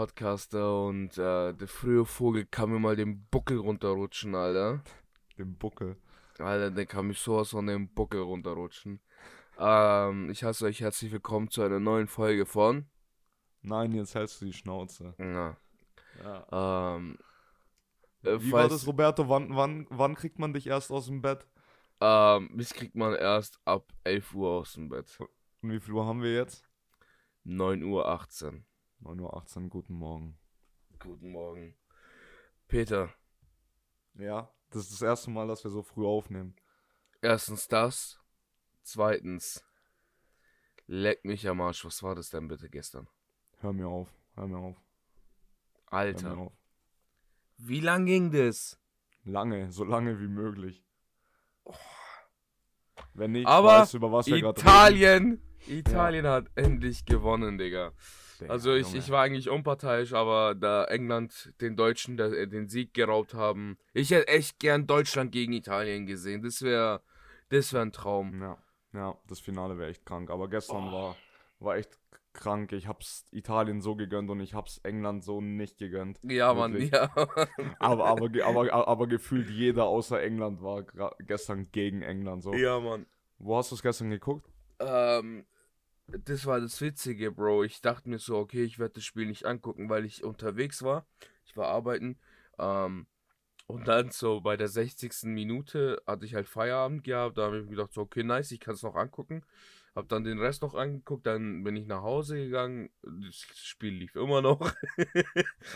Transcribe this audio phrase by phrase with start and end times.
[0.00, 4.82] Podcaster und äh, der frühe Vogel kann mir mal den Buckel runterrutschen, Alter.
[5.36, 5.98] Den Buckel.
[6.38, 9.02] Alter, der kann mich sowas von dem Buckel runterrutschen.
[9.58, 12.86] Ähm, ich heiße euch herzlich willkommen zu einer neuen Folge von.
[13.60, 15.14] Nein, jetzt hältst du die Schnauze.
[15.18, 15.58] Ja.
[16.24, 16.96] Ja.
[16.96, 17.18] Ähm,
[18.22, 19.28] äh, Wie war das, Roberto?
[19.28, 21.46] Wann, wann, wann kriegt man dich erst aus dem Bett?
[22.00, 25.14] Ähm, mich kriegt man erst ab 11 Uhr aus dem Bett.
[25.60, 26.64] Und wie viel Uhr haben wir jetzt?
[27.44, 28.64] 9 Uhr 18.
[29.02, 30.38] 9.18 Uhr, guten Morgen.
[30.98, 31.74] Guten Morgen.
[32.68, 33.12] Peter,
[34.14, 36.54] Ja, das ist das erste Mal, dass wir so früh aufnehmen.
[37.22, 38.20] erstens das.
[38.82, 39.64] Zweitens,
[40.86, 41.84] leck mich am Arsch.
[41.84, 43.08] Was war das denn bitte gestern?
[43.58, 44.76] Hör mir auf, hör mir auf,
[45.90, 46.52] hör Alter, mir auf.
[47.58, 48.78] wie lang ging das?
[49.24, 50.82] Lange, so lange wie möglich.
[53.12, 54.66] Wenn nicht, Aber weißt du, über was wir gerade reden.
[54.66, 57.92] Italien, Italien hat endlich gewonnen, Digga.
[58.40, 58.98] Digga, Also ich, Junge.
[58.98, 63.78] ich war eigentlich unparteiisch, aber da England den Deutschen der, äh, den Sieg geraubt haben,
[63.92, 66.42] ich hätte echt gern Deutschland gegen Italien gesehen.
[66.42, 67.02] Das wäre
[67.50, 68.40] das wär ein Traum.
[68.40, 68.58] Ja,
[68.92, 70.30] ja, das Finale wäre echt krank.
[70.30, 70.92] Aber gestern Oh.
[70.92, 71.16] war,
[71.58, 71.98] war echt
[72.32, 72.70] krank.
[72.72, 76.20] Ich hab's Italien so gegönnt und ich hab's England so nicht gegönnt.
[76.22, 76.92] Ja, Mann, Wirklich.
[76.92, 77.10] ja.
[77.80, 80.84] Aber, aber, aber, aber gefühlt jeder außer England war
[81.26, 82.44] gestern gegen England.
[82.44, 82.54] So.
[82.54, 83.06] ja, Mann.
[83.38, 84.46] Wo hast du es gestern geguckt?
[84.78, 85.44] Ähm,
[86.24, 87.64] das war das Witzige, Bro.
[87.64, 91.06] Ich dachte mir so, okay, ich werde das Spiel nicht angucken, weil ich unterwegs war.
[91.44, 92.18] Ich war arbeiten.
[92.58, 93.06] Ähm,
[93.66, 95.24] und dann so bei der 60.
[95.24, 97.38] Minute hatte ich halt Feierabend gehabt.
[97.38, 99.44] Da habe ich mir gedacht, so, okay, nice, ich kann es noch angucken.
[99.94, 101.26] Hab dann den Rest noch angeguckt.
[101.26, 102.90] Dann bin ich nach Hause gegangen.
[103.02, 104.72] Das Spiel lief immer noch.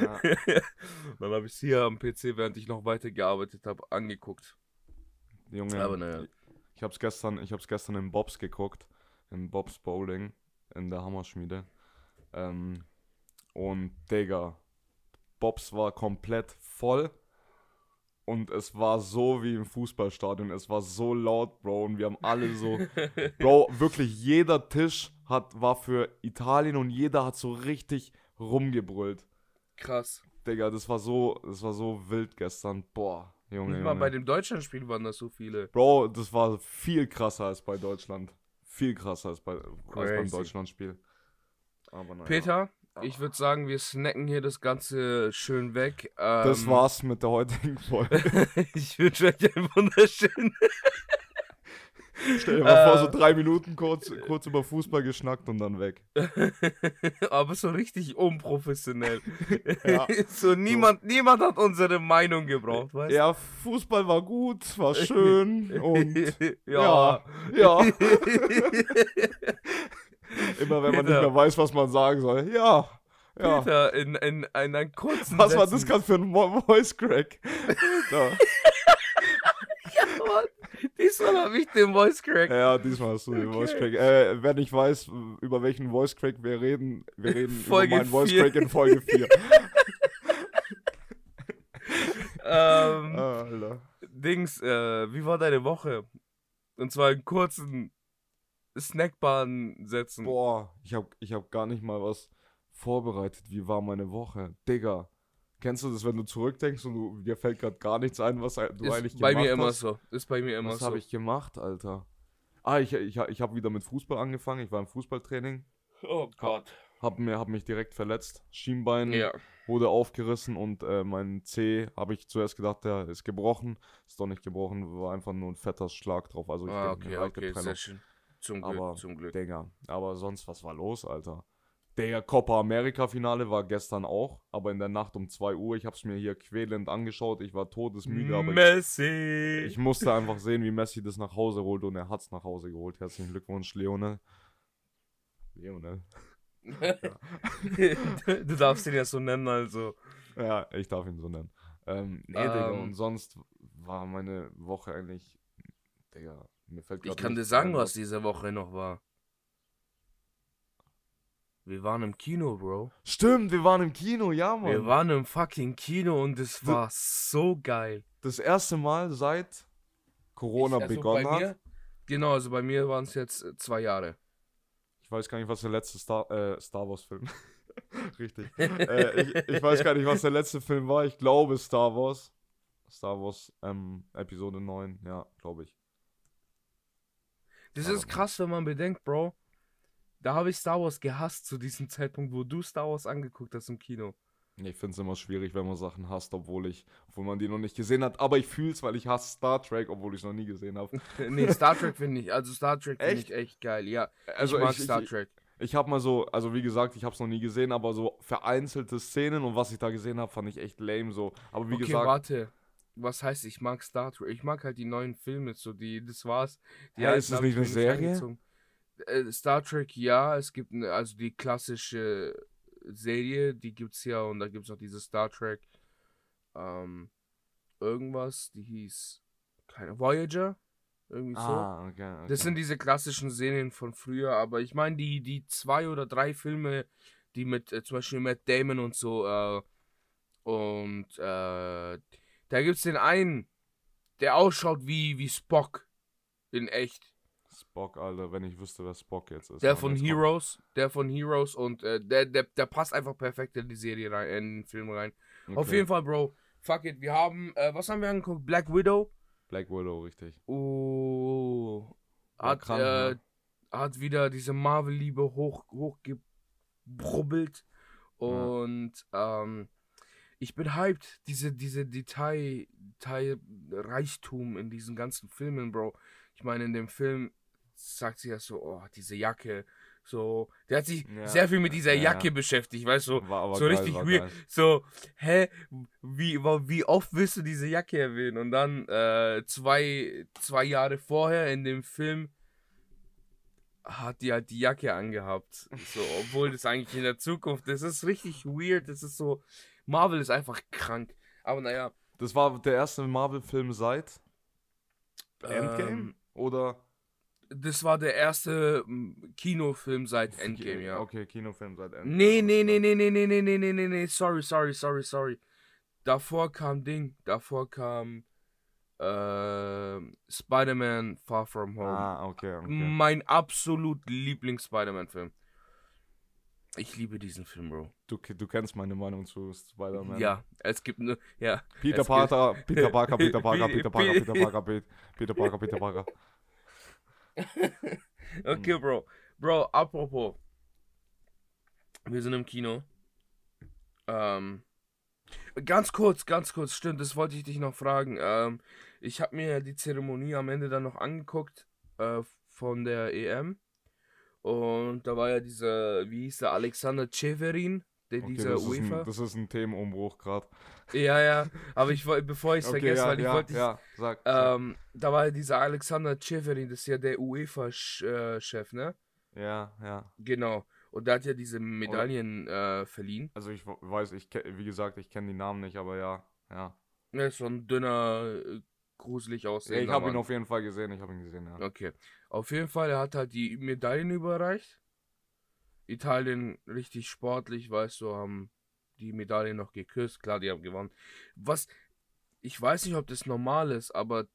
[0.00, 0.20] Ja.
[1.20, 4.56] dann habe ich es hier am PC, während ich noch weitergearbeitet habe, angeguckt.
[5.50, 6.24] Junge, Aber naja.
[6.74, 8.86] ich hab's gestern, ich hab's gestern in Bobs geguckt.
[9.30, 10.32] In Bobs Bowling.
[10.74, 11.64] In der Hammerschmiede.
[12.32, 12.84] Ähm,
[13.52, 14.56] und Digga,
[15.38, 17.10] Bobs war komplett voll.
[18.26, 20.50] Und es war so wie im Fußballstadion.
[20.50, 21.84] Es war so laut, Bro.
[21.84, 22.78] Und wir haben alle so.
[23.38, 29.26] Bro, wirklich jeder Tisch hat, war für Italien und jeder hat so richtig rumgebrüllt.
[29.76, 30.22] Krass.
[30.46, 32.84] Digga, das war so, das war so wild gestern.
[32.94, 34.00] Boah, Junge, Nicht mal Junge.
[34.00, 35.68] bei dem Deutschlandspiel waren das so viele.
[35.68, 38.32] Bro, das war viel krasser als bei Deutschland.
[38.74, 40.28] Viel krasser als, bei, als beim.
[40.28, 40.98] Deutschlandspiel.
[41.92, 42.24] Aber naja.
[42.26, 42.70] Peter,
[43.02, 46.12] ich würde sagen, wir snacken hier das Ganze schön weg.
[46.18, 48.48] Ähm, Das war's mit der heutigen Folge.
[48.74, 50.56] ich wünsche euch einen wunderschönen.
[52.38, 53.10] Stell dir mal vor, so Äh.
[53.10, 56.02] drei Minuten kurz, kurz über Fußball geschnackt und dann weg.
[57.30, 59.20] Aber so richtig unprofessionell.
[59.84, 60.06] Ja.
[60.28, 63.16] so niemand, niemand hat unsere Meinung gebraucht, weißt du?
[63.16, 66.50] Ja, Fußball war gut, war schön und ja.
[66.66, 67.20] ja,
[67.54, 67.80] ja.
[70.60, 71.20] Immer wenn man nicht Peter.
[71.22, 72.50] mehr weiß, was man sagen soll.
[72.52, 72.88] Ja,
[73.38, 73.60] ja.
[73.60, 76.32] Peter, in, in, in einem kurzen Was war das Sätzen- gerade für ein
[76.66, 77.38] Voice Crack?
[80.26, 80.44] Mann,
[80.98, 82.50] Diesmal habe ich den Voice Crack.
[82.50, 83.54] Ja, diesmal hast du den Okay.
[83.54, 83.94] Voice Crack.
[83.94, 88.10] Äh, wer nicht weiß, über welchen Voice Crack wir reden, wir reden Folge über meinen
[88.10, 88.32] Voice.
[88.32, 89.28] Crack in Folge 4.
[92.46, 93.80] Ähm, Alter.
[94.08, 96.04] Dings, äh, wie war deine Woche?
[96.76, 97.90] Und zwar in kurzen
[98.78, 100.24] Snackbahn-Sätzen.
[100.26, 102.28] Boah, ich hab, ich hab gar nicht mal was
[102.72, 103.44] vorbereitet.
[103.48, 104.54] Wie war meine Woche?
[104.68, 105.08] Digga.
[105.64, 108.56] Kennst du das, wenn du zurückdenkst und du, dir fällt gerade gar nichts ein, was
[108.56, 109.78] du eigentlich Ist bei gemacht mir immer hast?
[109.78, 109.98] so.
[110.10, 110.84] Ist bei mir immer Was so.
[110.84, 112.04] habe ich gemacht, Alter?
[112.62, 114.60] Ah, ich, ich, ich habe wieder mit Fußball angefangen.
[114.60, 115.64] Ich war im Fußballtraining.
[116.02, 116.70] Oh Gott.
[117.00, 118.44] Hab, mir, hab mich direkt verletzt.
[118.50, 119.32] Schienbein Ja.
[119.66, 123.78] wurde aufgerissen und äh, mein C, habe ich zuerst gedacht, der ist gebrochen.
[124.06, 126.50] Ist doch nicht gebrochen, war einfach nur ein fetter Schlag drauf.
[126.50, 128.02] Also ich Ah, okay, okay, sehr schön.
[128.38, 129.32] Zum Glück, Aber, zum Glück.
[129.32, 131.42] Digga, aber sonst, was war los, Alter?
[131.96, 135.76] Der Copa America Finale war gestern auch, aber in der Nacht um 2 Uhr.
[135.76, 137.40] Ich hab's mir hier quälend angeschaut.
[137.40, 139.64] Ich war todesmüde, aber ich, Messi!
[139.66, 142.72] ich musste einfach sehen, wie Messi das nach Hause holt und er hat's nach Hause
[142.72, 142.98] geholt.
[142.98, 144.18] Herzlichen Glückwunsch, Leone.
[145.54, 146.02] Leone.
[146.64, 149.94] du darfst ihn ja so nennen, also.
[150.36, 151.50] Ja, ich darf ihn so nennen.
[151.86, 152.80] Ähm, nee, Digga, Ähm.
[152.80, 153.38] und sonst
[153.76, 155.38] war meine Woche eigentlich,
[156.12, 159.00] Digga, mir fällt Ich kann dir sagen, was diese Woche noch war.
[161.66, 162.92] Wir waren im Kino, Bro.
[163.04, 164.70] Stimmt, wir waren im Kino, ja, Mann.
[164.70, 168.04] Wir waren im fucking Kino und es war so geil.
[168.20, 169.66] das erste Mal seit
[170.34, 171.40] Corona Ich- also begonnen bei hat.
[171.40, 171.58] Mir,
[172.06, 174.16] genau, also bei mir waren es jetzt äh, zwei Jahre.
[175.02, 177.26] Ich weiß gar nicht, was der letzte Star, äh, Star Wars Film.
[178.18, 178.46] Richtig.
[178.58, 181.06] äh, ich, ich weiß gar nicht, was der letzte Film war.
[181.06, 182.30] Ich glaube Star Wars.
[182.90, 185.74] Star Wars ähm, Episode 9, ja, glaube ich.
[187.72, 189.34] Das ist krass, wenn man bedenkt, Bro.
[190.24, 193.68] Da habe ich Star Wars gehasst zu diesem Zeitpunkt, wo du Star Wars angeguckt hast
[193.68, 194.14] im Kino.
[194.56, 197.58] Ich finde es immer schwierig, wenn man Sachen hasst, obwohl ich, obwohl man die noch
[197.58, 198.20] nicht gesehen hat.
[198.20, 200.78] Aber ich fühle es, weil ich hasse Star Trek, obwohl ich es noch nie gesehen
[200.78, 200.96] habe.
[201.28, 203.30] nee, Star Trek finde ich, also Star Trek finde Echt?
[203.30, 204.08] ich echt geil, ja.
[204.36, 205.28] Also ich mag ich, Star ich, Trek.
[205.58, 208.16] ich habe mal so, also wie gesagt, ich habe es noch nie gesehen, aber so
[208.20, 211.32] vereinzelte Szenen und was ich da gesehen habe, fand ich echt lame so.
[211.50, 212.52] Aber wie okay, gesagt, warte.
[212.96, 214.28] Was heißt, ich mag Star Trek?
[214.28, 216.60] Ich mag halt die neuen Filme, so die, das war's.
[216.96, 218.08] Die ist das hab nicht eine Serie?
[218.08, 218.38] reingezogen.
[219.06, 222.34] Äh, Star Trek, ja, es gibt eine, also die klassische
[222.84, 225.60] Serie, die gibt's ja und da gibt's auch diese Star Trek,
[226.54, 227.10] ähm,
[227.80, 229.22] irgendwas, die hieß,
[229.66, 230.58] keine, Voyager?
[231.10, 231.40] Irgendwie so.
[231.40, 232.28] ah, okay, okay.
[232.28, 236.34] Das sind diese klassischen Serien von früher, aber ich meine, die, die zwei oder drei
[236.34, 236.86] Filme,
[237.34, 239.62] die mit äh, zum Beispiel Matt Damon und so, äh,
[240.44, 241.98] und äh,
[242.48, 243.48] da gibt's den einen,
[244.20, 245.86] der ausschaut wie, wie Spock
[246.50, 247.13] in echt.
[247.54, 249.62] Spock, Alter, wenn ich wüsste, wer Spock jetzt ist.
[249.62, 253.68] Der von Heroes, der von Heroes und äh, der, der, der passt einfach perfekt in
[253.68, 255.12] die Serie rein, in den Film rein.
[255.48, 255.76] Auf Okay.
[255.76, 256.34] jeden Fall, Bro.
[256.60, 258.44] Fuck it, wir haben, äh, was haben wir angeguckt?
[258.46, 259.10] Black Widow.
[259.48, 260.34] Black Widow, richtig.
[260.46, 261.94] Oh.
[262.38, 262.84] Hat, krank, äh,
[263.14, 263.20] ne?
[263.70, 267.64] hat wieder diese Marvel-Liebe hoch, hochgebrubbelt.
[268.16, 269.68] Und ähm,
[270.38, 271.20] ich bin hyped.
[271.26, 275.94] Diese, diese Detail, Detailreichtum in diesen ganzen Filmen, Bro.
[276.36, 277.32] Ich meine, in dem Film
[277.74, 279.64] sagt sie ja so, oh, diese Jacke.
[280.06, 281.26] So, der hat sich Ja.
[281.26, 282.32] sehr viel mit dieser Ja, Jacke ja.
[282.34, 283.26] beschäftigt, weißt du?
[283.28, 284.30] War aber so geil, richtig weird.
[284.48, 284.84] So,
[285.16, 285.48] hä,
[286.02, 288.36] wie, wie oft willst du diese Jacke erwähnen?
[288.36, 292.28] Und dann äh, zwei, zwei Jahre vorher in dem Film
[293.82, 295.68] hat die halt die Jacke angehabt.
[295.94, 297.82] So, obwohl das eigentlich in der Zukunft ist.
[297.82, 298.88] Das ist richtig weird.
[298.88, 299.42] Das ist so.
[299.86, 301.14] Marvel ist einfach krank.
[301.42, 301.92] Aber naja.
[302.18, 304.20] Das war der erste Marvel-Film seit
[305.42, 305.90] Endgame?
[305.90, 306.83] Ähm, Oder?
[307.54, 310.98] Das war der erste mm, Kinofilm seit Endgame, ja.
[311.00, 312.16] Okay, Kinofilm seit Endgame.
[312.16, 315.38] Nee, nee, nee, nee, nee, nee, nee, nee, nee, nee, nee, sorry, sorry, sorry, sorry.
[316.04, 318.24] Davor kam Ding, davor kam
[318.98, 321.86] äh, Spider-Man Far From Home.
[321.86, 322.68] Ah, okay, okay.
[322.68, 325.32] Mein absolut Lieblings-Spider-Man-Film.
[326.76, 327.92] Ich liebe diesen Film, Bro.
[328.08, 330.18] Du, du kennst meine Meinung zu Spider-Man.
[330.18, 331.62] Ja, es gibt nur, ja.
[331.80, 334.82] Peter Parker, Peter Parker, Peter Parker, Pe- Peter Parker, Pe- Peter Parker, Pe-
[335.16, 336.06] Peter Parker, Peter Parker.
[338.44, 339.06] Okay, Bro.
[339.38, 340.34] Bro, apropos.
[342.06, 342.82] Wir sind im Kino.
[344.06, 344.62] Ähm,
[345.64, 348.18] ganz kurz, ganz kurz, stimmt, das wollte ich dich noch fragen.
[348.20, 348.60] Ähm,
[349.00, 351.66] ich habe mir die Zeremonie am Ende dann noch angeguckt
[351.98, 353.58] äh, von der EM.
[354.42, 358.68] Und da war ja dieser, wie hieß der, Alexander Cheverin, der Okay, dieser das, ist
[358.68, 359.00] UEFA.
[359.00, 360.46] ein, das ist ein Themenumbruch gerade.
[360.92, 363.52] Ja, ja, aber ich wollte, bevor ich es Okay, vergesse, ja, weil ich ja, wollte,
[363.54, 364.20] ja, sag.
[364.24, 364.54] sag.
[364.54, 368.94] ähm, da war ja dieser Alexander Cheverin, das ist ja der UEFA-Chef, ne?
[369.34, 370.12] Ja, ja.
[370.18, 370.64] Genau.
[370.90, 373.30] Und der hat ja diese Medaillen äh, verliehen.
[373.34, 376.76] Also ich weiß, ich wie gesagt, ich kenne die Namen nicht, aber ja, ja.
[377.12, 378.60] Er ist so ein dünner, äh,
[378.98, 381.66] gruselig ja aussehender ich habe ihn auf jeden Fall gesehen, ich habe ihn gesehen, ja.
[381.66, 381.92] Okay.
[382.28, 384.78] Auf jeden Fall, er hat halt die Medaillen überreicht.
[385.86, 388.50] Italien richtig sportlich, weißt du, haben
[388.98, 390.20] die Medaillen noch geküsst.
[390.22, 390.90] Klar, die haben gewonnen.
[391.36, 391.66] Was,
[392.40, 394.26] ich weiß nicht, ob das normal ist, aber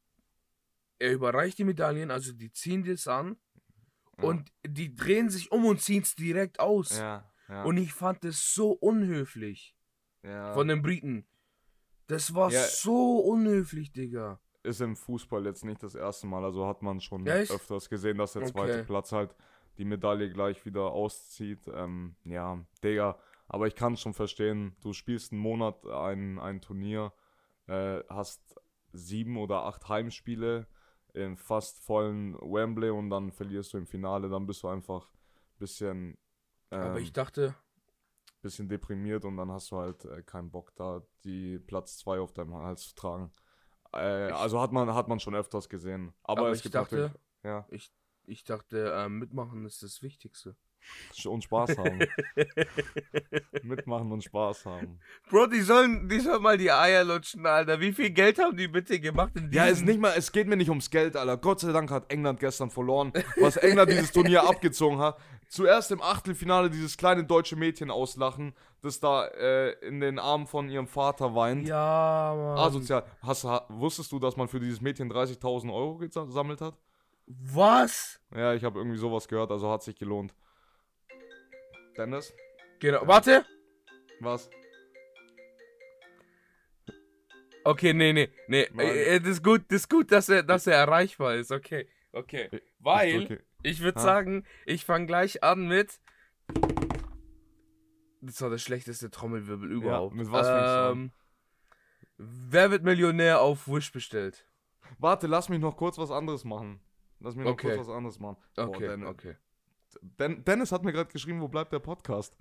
[1.00, 3.38] er überreicht die Medaillen, also die ziehen das an
[4.18, 4.26] Ja.
[4.26, 6.98] und die drehen sich um und ziehen es direkt aus.
[6.98, 7.64] Ja, ja.
[7.64, 9.76] Und ich fand es so unhöflich
[10.54, 11.26] von den Briten.
[12.08, 14.42] Das war so unhöflich, Digga.
[14.64, 18.34] ist im Fußball jetzt nicht das erste Mal, also hat man schon öfters gesehen, dass
[18.34, 18.84] der zweite Okay.
[18.84, 19.34] Platz halt
[19.80, 21.68] die Medaille gleich wieder auszieht.
[21.74, 23.18] Ähm, ja, Digga,
[23.48, 27.14] aber ich kann schon verstehen, du spielst einen Monat ein, ein Turnier,
[27.68, 28.56] äh, hast
[28.92, 30.68] sieben oder acht Heimspiele
[31.14, 35.58] in fast vollen Wembley und dann verlierst du im Finale, dann bist du einfach ein
[35.58, 36.18] bisschen,
[36.70, 37.56] Aber ähm, ich dachte,
[38.42, 42.32] bisschen deprimiert und dann hast du halt äh, keinen Bock da, die Platz 2 auf
[42.34, 43.32] deinem Hals zu tragen.
[43.92, 43.98] Äh,
[44.32, 46.14] also hat man, hat man schon öfters gesehen.
[46.24, 47.92] Aber, Aber es ich gibt dachte- natürlich, ja, ich
[48.44, 50.56] dachte, äh, mitmachen ist das Wichtigste.
[51.26, 52.00] und Spaß haben.
[53.64, 55.00] Mitmachen und Spaß haben.
[55.30, 57.80] Bro, die sollen, die sollen mal die Eier lutschen, Alter.
[57.80, 60.48] Wie viel Geld haben die bitte gemacht in Ja, es diesem- nicht mal, es geht
[60.48, 61.38] mir nicht ums Geld, Alter.
[61.38, 65.18] Gott sei Dank hat England gestern verloren, was England dieses Turnier abgezogen hat.
[65.48, 70.70] Zuerst im Achtelfinale dieses kleine deutsche Mädchen auslachen, das da äh, in den Armen von
[70.70, 71.68] ihrem Vater weint.
[71.68, 72.58] Ja, Mann.
[72.60, 73.04] Asozial.
[73.22, 76.78] Hast, ha, wusstest du, dass man für dieses Mädchen 30.000 Euro gesammelt hat?
[77.30, 78.20] Was?
[78.36, 80.34] Ja, ich habe irgendwie sowas gehört, also hat sich gelohnt.
[81.96, 82.34] Dennis?
[82.80, 83.06] Genau.
[83.06, 83.46] Warte.
[84.20, 84.50] Was?
[87.64, 88.68] Okay, nee, nee, nee.
[88.78, 91.52] Äh, äh, das ist gut, das ist gut, dass er, dass er erreichbar ist.
[91.52, 92.50] Okay, okay.
[92.80, 94.04] Weil, Ich drücke, Ich würde Ha?
[94.04, 96.00] sagen, ich fange gleich an mit.
[98.22, 100.16] Das war der schlechteste Trommelwirbel überhaupt.
[100.16, 101.12] mit was ähm,
[102.18, 104.46] Wer wird Millionär auf Wish bestellt?
[104.98, 106.82] Warte, lass mich noch kurz was anderes machen.
[107.20, 107.76] Lass mich noch Okay.
[107.76, 108.38] kurz was anderes machen.
[108.56, 109.36] Boah, Okay, Dennis, okay.
[110.02, 112.36] Den, Dennis hat mir gerade geschrieben, wo bleibt der Podcast?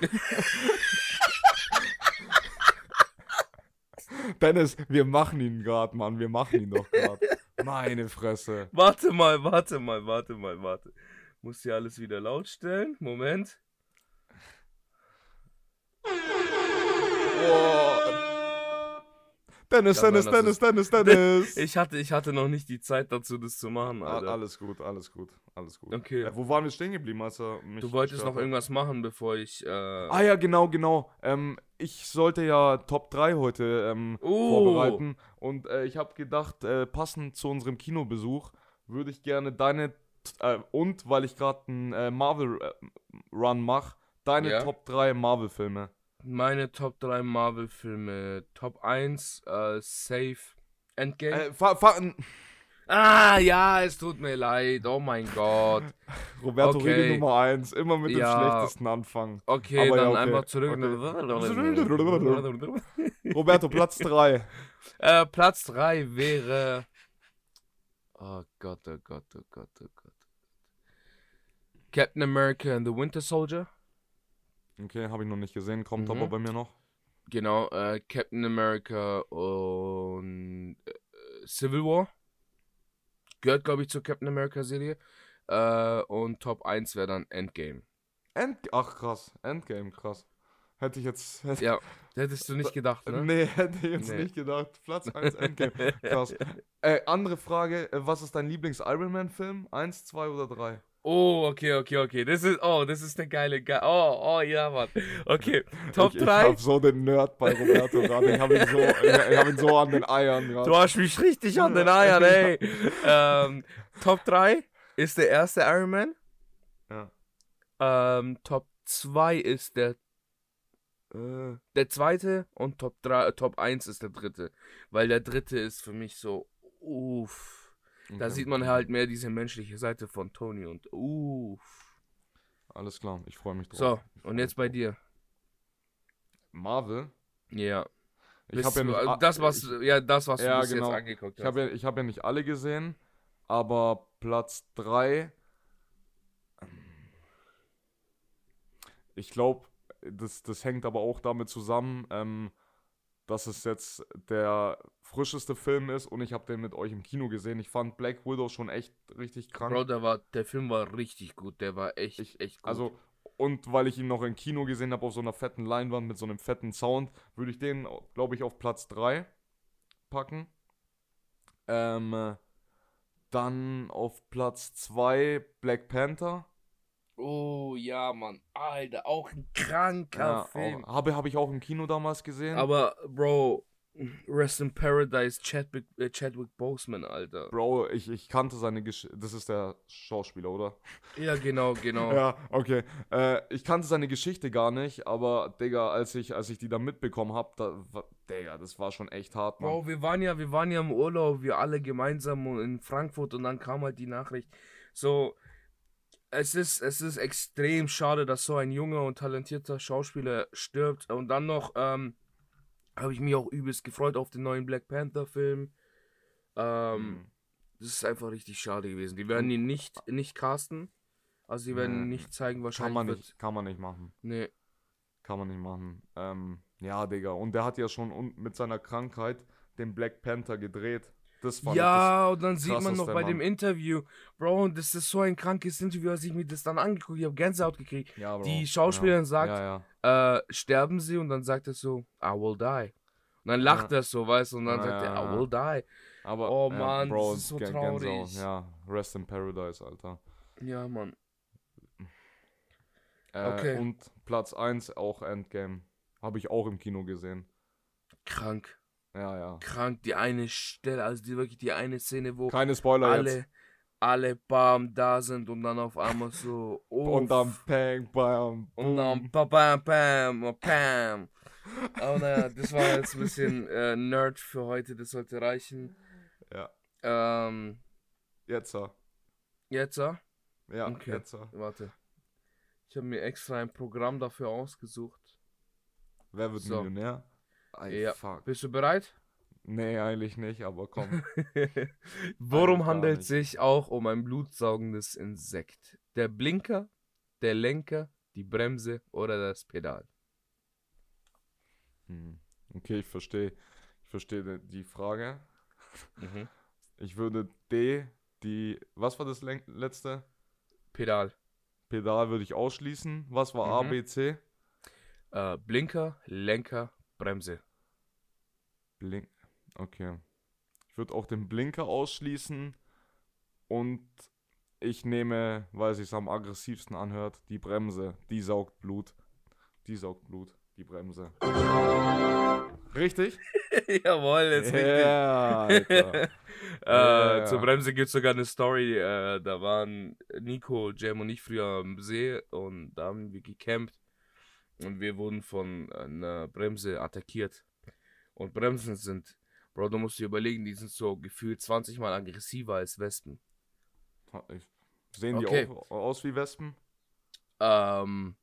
[4.40, 6.18] Dennis, wir machen ihn gerade, Mann.
[6.18, 7.20] Wir machen ihn doch gerade.
[7.64, 8.68] Meine Fresse.
[8.72, 10.92] Warte mal, warte mal, warte mal, warte.
[11.42, 12.96] Muss hier alles wieder laut stellen.
[13.00, 13.58] Moment.
[17.46, 18.23] Oh.
[19.70, 21.56] Dennis, Dennis, Dennis, Dennis, Dennis.
[21.56, 24.28] Ich hatte, ich hatte noch nicht die Zeit dazu, das zu machen, Ah, Alter.
[24.32, 25.94] alles gut, alles gut, alles gut.
[25.94, 26.22] Okay.
[26.22, 29.36] Äh, wo waren wir stehen geblieben, als er mich Du wolltest noch irgendwas machen, bevor
[29.36, 29.64] ich.
[29.66, 31.10] Äh, Ah ja, genau, genau.
[31.22, 34.50] Ähm, ich sollte ja Top 3 heute ähm, Oh.
[34.64, 35.16] vorbereiten.
[35.36, 38.52] Und äh, ich habe gedacht, äh, passend zu unserem Kinobesuch
[38.86, 39.92] würde ich gerne deine
[40.40, 42.70] äh, und weil ich gerade einen äh, Marvel äh,
[43.32, 44.58] Run mache, deine.
[44.62, 45.90] Top 3 Marvel Filme.
[46.24, 48.44] Meine Top 3 Marvel-Filme.
[48.54, 50.36] Top 1, äh, Safe
[50.96, 51.46] Endgame.
[51.46, 52.00] Äh, fa fa
[52.86, 54.86] ah, ja, es tut mir leid.
[54.86, 55.82] Oh mein Gott.
[56.42, 56.92] Roberto Okay.
[56.92, 58.34] Regel Nummer 1, immer mit Ja.
[58.34, 59.42] dem schlechtesten anfangen.
[59.46, 60.20] Okay, Aber ja, dann okay.
[60.20, 60.70] einfach zurück.
[63.34, 64.46] Roberto, Platz 3.
[64.98, 66.86] äh, Platz 3 wäre.
[68.14, 70.12] Oh Gott, oh Gott, oh Gott, oh Gott.
[71.92, 73.68] Captain America and the Winter Soldier.
[74.82, 76.16] Okay, habe ich noch nicht gesehen, kommt Mhm.
[76.16, 76.72] aber bei mir noch.
[77.30, 82.08] Genau, äh, Captain America und äh, Civil War.
[83.40, 84.96] Gehört, glaube ich, zur Captain America Serie.
[85.46, 87.82] Äh, und Top 1 wäre dann Endgame.
[88.34, 90.26] End Ach krass, Endgame, krass.
[90.78, 91.44] Hätte ich jetzt.
[91.44, 91.78] Hätte, Ja,
[92.16, 93.24] hättest du nicht gedacht, ne?
[93.24, 94.24] Nee, hätte ich jetzt Nee.
[94.24, 94.82] nicht gedacht.
[94.82, 95.92] Platz 1 Endgame.
[96.02, 96.34] Krass.
[96.80, 99.68] Äh, andere Frage, äh, was ist dein Lieblings-Iron Man-Film?
[99.70, 100.82] Eins, zwei oder drei?
[101.06, 102.24] Oh, okay, okay, okay.
[102.24, 104.88] Das ist, oh, das ist eine geile, ge oh, oh, ja, Mann.
[105.26, 106.42] Okay, Top ich, Ich 3.
[106.44, 108.30] hab so den Nerd bei Roberto gerade.
[108.32, 110.70] Ich hab ihn so, ich, ich hab ihn so an den Eiern gerade.
[110.70, 112.58] Du hast mich richtig an den Eiern, ey.
[113.04, 113.64] ähm,
[114.00, 114.64] Top 3
[114.96, 116.14] ist der erste Iron Man.
[116.88, 117.10] Ja.
[117.80, 119.96] Ähm, Top 2 ist der
[121.14, 124.52] äh, der zweite und Top 3, äh, Top 1 ist der dritte.
[124.90, 126.48] Weil der dritte ist für mich so,
[126.80, 127.63] uff.
[128.10, 128.30] Da Okay.
[128.30, 131.96] sieht man halt mehr diese menschliche Seite von Tony und uff.
[132.74, 133.78] Alles klar, ich freue mich drauf.
[133.78, 134.96] So, Ich und jetzt bei dir.
[136.52, 137.10] Marvel.
[137.50, 137.86] Ja.
[138.48, 138.94] Ich habe ja nicht.
[138.96, 140.86] also das, was, ich, ja, das, was Ja, du genau.
[140.88, 141.46] jetzt angeguckt ich hast.
[141.46, 142.94] habe ja, ich hab ja nicht alle gesehen,
[143.48, 145.32] aber Platz 3.
[149.14, 149.68] Ich glaube,
[150.02, 152.50] das, das hängt aber auch damit zusammen, ähm,
[153.26, 157.28] dass es jetzt der frischeste Film ist und ich habe den mit euch im Kino
[157.28, 157.58] gesehen.
[157.58, 159.72] Ich fand Black Widow schon echt richtig krank.
[159.72, 161.60] Bro, der, war, der Film war richtig gut.
[161.60, 162.68] Der war echt, Ich- echt gut.
[162.68, 162.98] Also,
[163.36, 166.18] und weil ich ihn noch im Kino gesehen habe auf so einer fetten Leinwand mit
[166.18, 169.26] so einem fetten Sound, würde ich den, glaube ich, auf Platz 3
[170.10, 170.46] packen.
[171.66, 172.36] Ähm, äh,
[173.30, 176.46] dann auf Platz 2 Black Panther.
[177.16, 178.40] Oh ja, Mann.
[178.54, 180.84] Alter, auch ein kranker Ja, Film.
[180.86, 182.56] habe, habe ich auch im Kino damals gesehen.
[182.56, 183.64] Aber, Bro,
[184.26, 187.48] Rest in Paradise, Chadwick, äh, Chadwick Boseman, Alter.
[187.50, 189.16] Bro, ich, ich kannte seine Geschichte.
[189.16, 190.76] Das ist der Schauspieler, oder?
[191.16, 192.12] Ja, genau, genau.
[192.12, 192.82] Ja, okay.
[193.12, 196.80] Äh, ich kannte seine Geschichte gar nicht, aber, Digga, als ich, als ich die da
[196.80, 199.70] mitbekommen habe, da, Digga, das war schon echt hart, Mann.
[199.70, 203.44] Bro, wir waren ja, wir waren ja im Urlaub, wir alle gemeinsam in Frankfurt und
[203.44, 204.48] dann kam halt die Nachricht.
[204.92, 205.36] So,
[206.34, 211.10] es ist, es ist extrem schade, dass so ein junger und talentierter Schauspieler stirbt.
[211.10, 212.16] Und dann noch, ähm,
[212.96, 215.72] habe ich mich auch übelst gefreut auf den neuen Black Panther Film.
[216.56, 217.26] Ähm, Mhm.
[217.80, 219.16] das ist einfach richtig schade gewesen.
[219.16, 220.90] Die werden ihn nicht, nicht casten.
[221.46, 222.94] Also die werden ihn nicht zeigen, Kann wahrscheinlich.
[222.94, 224.12] man wird- nicht, kann man nicht machen.
[224.22, 224.48] Nee.
[225.22, 226.02] Kann man nicht machen.
[226.16, 227.30] Ähm, ja, Digga.
[227.32, 229.44] Und der hat ja schon mit seiner Krankheit
[229.78, 231.12] den Black Panther gedreht.
[231.44, 233.46] Das fand Ja, und dann sieht man noch bei dem Mann.
[233.46, 234.02] Interview,
[234.38, 237.24] Bro, und das ist so ein krankes Interview, als ich mir das dann angeguckt ich
[237.26, 238.10] habe Gänsehaut gekriegt.
[238.12, 238.16] das.
[238.16, 239.24] Ja, die Schauspielerin ja.
[239.26, 240.36] sagt- Ja.
[240.36, 242.92] Äh, sterben sie und dann sagt er so, I will die.
[243.44, 245.84] Und dann lacht er so, weißt du, und dann sagt er, I will die.
[246.26, 248.00] Aber, Oh, ja, Mann, Bro, das ist so traurig.
[248.08, 248.42] Gänsehaut.
[248.42, 250.18] Ja, Rest in Paradise, Alter.
[250.62, 251.14] Ja, Mann.
[253.34, 253.78] Äh, Okay.
[253.78, 255.82] Und Platz 1 auch Endgame.
[256.22, 257.46] Habe ich auch im Kino gesehen.
[258.24, 258.78] Krank.
[259.14, 259.58] Ja, ja.
[259.60, 260.02] Krank.
[260.02, 263.48] Die eine Stelle, also die wirklich die eine Szene, wo Keine Spoiler alle, jetzt.
[264.00, 268.96] alle Bam da sind und dann auf einmal so, oh, Und dann Pang, Bam, und
[268.96, 269.48] dann boom.
[269.48, 271.28] bam, bam, bam, bam.
[271.94, 275.96] Aber naja, das war jetzt ein bisschen äh, Nerd für heute, das sollte reichen.
[276.52, 276.68] Ja.
[277.02, 277.80] Ähm,
[278.46, 278.90] Jetzt, ja.
[279.70, 280.12] jetzt, äh,
[280.68, 281.12] Ja, Okay.
[281.12, 281.30] jetzt.
[281.30, 281.48] so.
[281.52, 281.90] Warte.
[282.90, 285.20] Ich habe mir extra ein Programm dafür ausgesucht.
[286.32, 286.82] Wer wird So.
[286.82, 287.24] Millionär?
[287.76, 288.14] Ay, Ja.
[288.14, 288.44] fuck.
[288.44, 289.14] Bist du bereit?
[289.64, 291.22] Nee, eigentlich nicht, aber komm.
[292.38, 293.26] Worum handelt nicht.
[293.28, 295.98] sich auch um ein blutsaugendes Insekt?
[296.16, 296.88] Der Blinker,
[297.42, 300.06] der Lenker, die Bremse oder das Pedal?
[302.08, 302.38] Hm.
[302.74, 303.52] Okay, ich verstehe.
[304.04, 305.40] Ich verstehe die- Frage.
[306.98, 308.06] Ich würde D,
[308.42, 308.78] die.
[308.94, 310.22] Was war das Len- letzte?
[310.92, 311.32] Pedal.
[311.88, 313.26] Pedal würde ich ausschließen.
[313.30, 313.90] Was war A, Mhm.
[313.90, 314.36] B, C?
[315.30, 317.60] Äh, Blinker, Lenker, Bremse.
[318.98, 319.28] Blink.
[319.74, 320.18] Okay.
[320.88, 322.76] Ich würde auch den Blinker ausschließen.
[323.68, 324.08] Und
[324.80, 328.14] ich nehme, weil es sich am aggressivsten anhört, die Bremse.
[328.30, 329.14] Die saugt Blut.
[329.86, 330.54] Die saugt Blut.
[330.76, 331.32] Die Bremse.
[332.94, 333.38] Richtig?
[334.04, 334.82] Jawohl, ist richtig.
[334.98, 336.14] Ja, Alter.
[336.24, 336.28] Äh,
[336.86, 337.44] Ja.
[337.46, 338.96] Zur Bremse gibt es sogar eine Story.
[338.96, 343.94] Äh, da waren Nico, Jam und ich früher am See und da haben wir gecampt
[344.78, 347.64] und wir wurden von einer Bremse attackiert.
[348.34, 349.36] Und Bremsen sind,
[349.74, 353.38] Bro, du musst dir überlegen, die sind so gefühlt 20 mal aggressiver als Wespen.
[354.52, 354.68] Ich-
[355.16, 355.68] Sehen die Okay.
[355.68, 356.74] auch aus wie Wespen?
[357.60, 358.34] Ähm,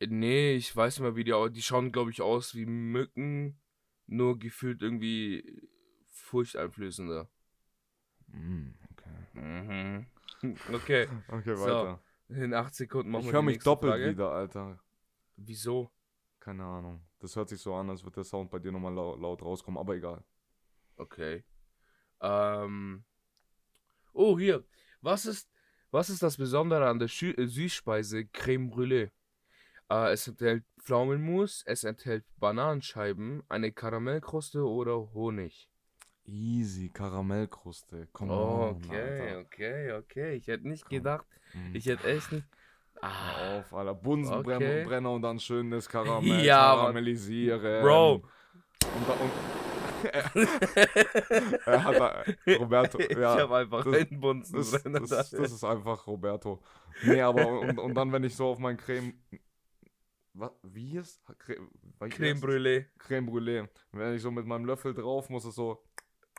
[0.00, 3.60] nee, ich weiß nicht mehr, wie die, au- die schauen, glaube ich, aus wie Mücken,
[4.06, 5.68] nur gefühlt irgendwie
[6.12, 7.28] furchteinflößender.
[8.30, 9.38] Hm, okay.
[9.38, 10.06] Mhm.
[10.72, 12.02] Okay, Okay, So, weiter.
[12.28, 14.10] in 8 Sekunden machen ich wir höre die mich doppelt Frage.
[14.12, 14.80] wieder, Alter.
[15.38, 15.90] Wieso?
[16.40, 17.00] Keine Ahnung.
[17.20, 19.78] Das hört sich so an, als würde der Sound bei dir nochmal laut, laut rauskommen,
[19.78, 20.22] aber egal.
[20.96, 21.44] Okay.
[22.20, 23.04] Ähm.
[24.12, 24.64] Oh, hier.
[25.00, 25.48] Was ist,
[25.90, 29.10] was ist das Besondere an der Schü äh, Süßspeise Creme Brûlée?
[29.90, 35.70] Äh, es enthält Pflaumenmus, es enthält Bananenscheiben, eine Karamellkruste oder Honig.
[36.24, 38.08] Easy, Karamellkruste.
[38.12, 39.40] Komm Oh, okay, Alter.
[39.40, 40.34] okay, okay.
[40.34, 40.98] Ich hätte nicht Komm.
[40.98, 41.26] gedacht.
[41.72, 42.46] Ich hätte echt nicht.
[43.00, 43.94] Ah, auf, Alter.
[43.94, 45.14] Bunsenbrenner Okay.
[45.14, 47.82] Und dann schön das Karamell Ja, karamellisieren.
[47.82, 48.14] Bro.
[48.14, 48.22] Und,
[49.06, 49.30] da, und
[51.66, 52.24] er hat da,
[52.58, 53.36] Roberto, ich ja.
[53.38, 56.60] habe einfach das- einen Bunsen Das, das, das ist einfach Roberto.
[57.02, 59.14] Nee, aber und, und dann, wenn ich so auf mein Creme.
[60.34, 60.52] Was?
[60.62, 61.20] Wie ist?
[61.38, 61.68] Creme,
[62.10, 62.86] Creme Brûlée.
[62.98, 63.68] Creme Brûlée.
[63.92, 65.82] Wenn ich so mit meinem Löffel drauf muss, es so.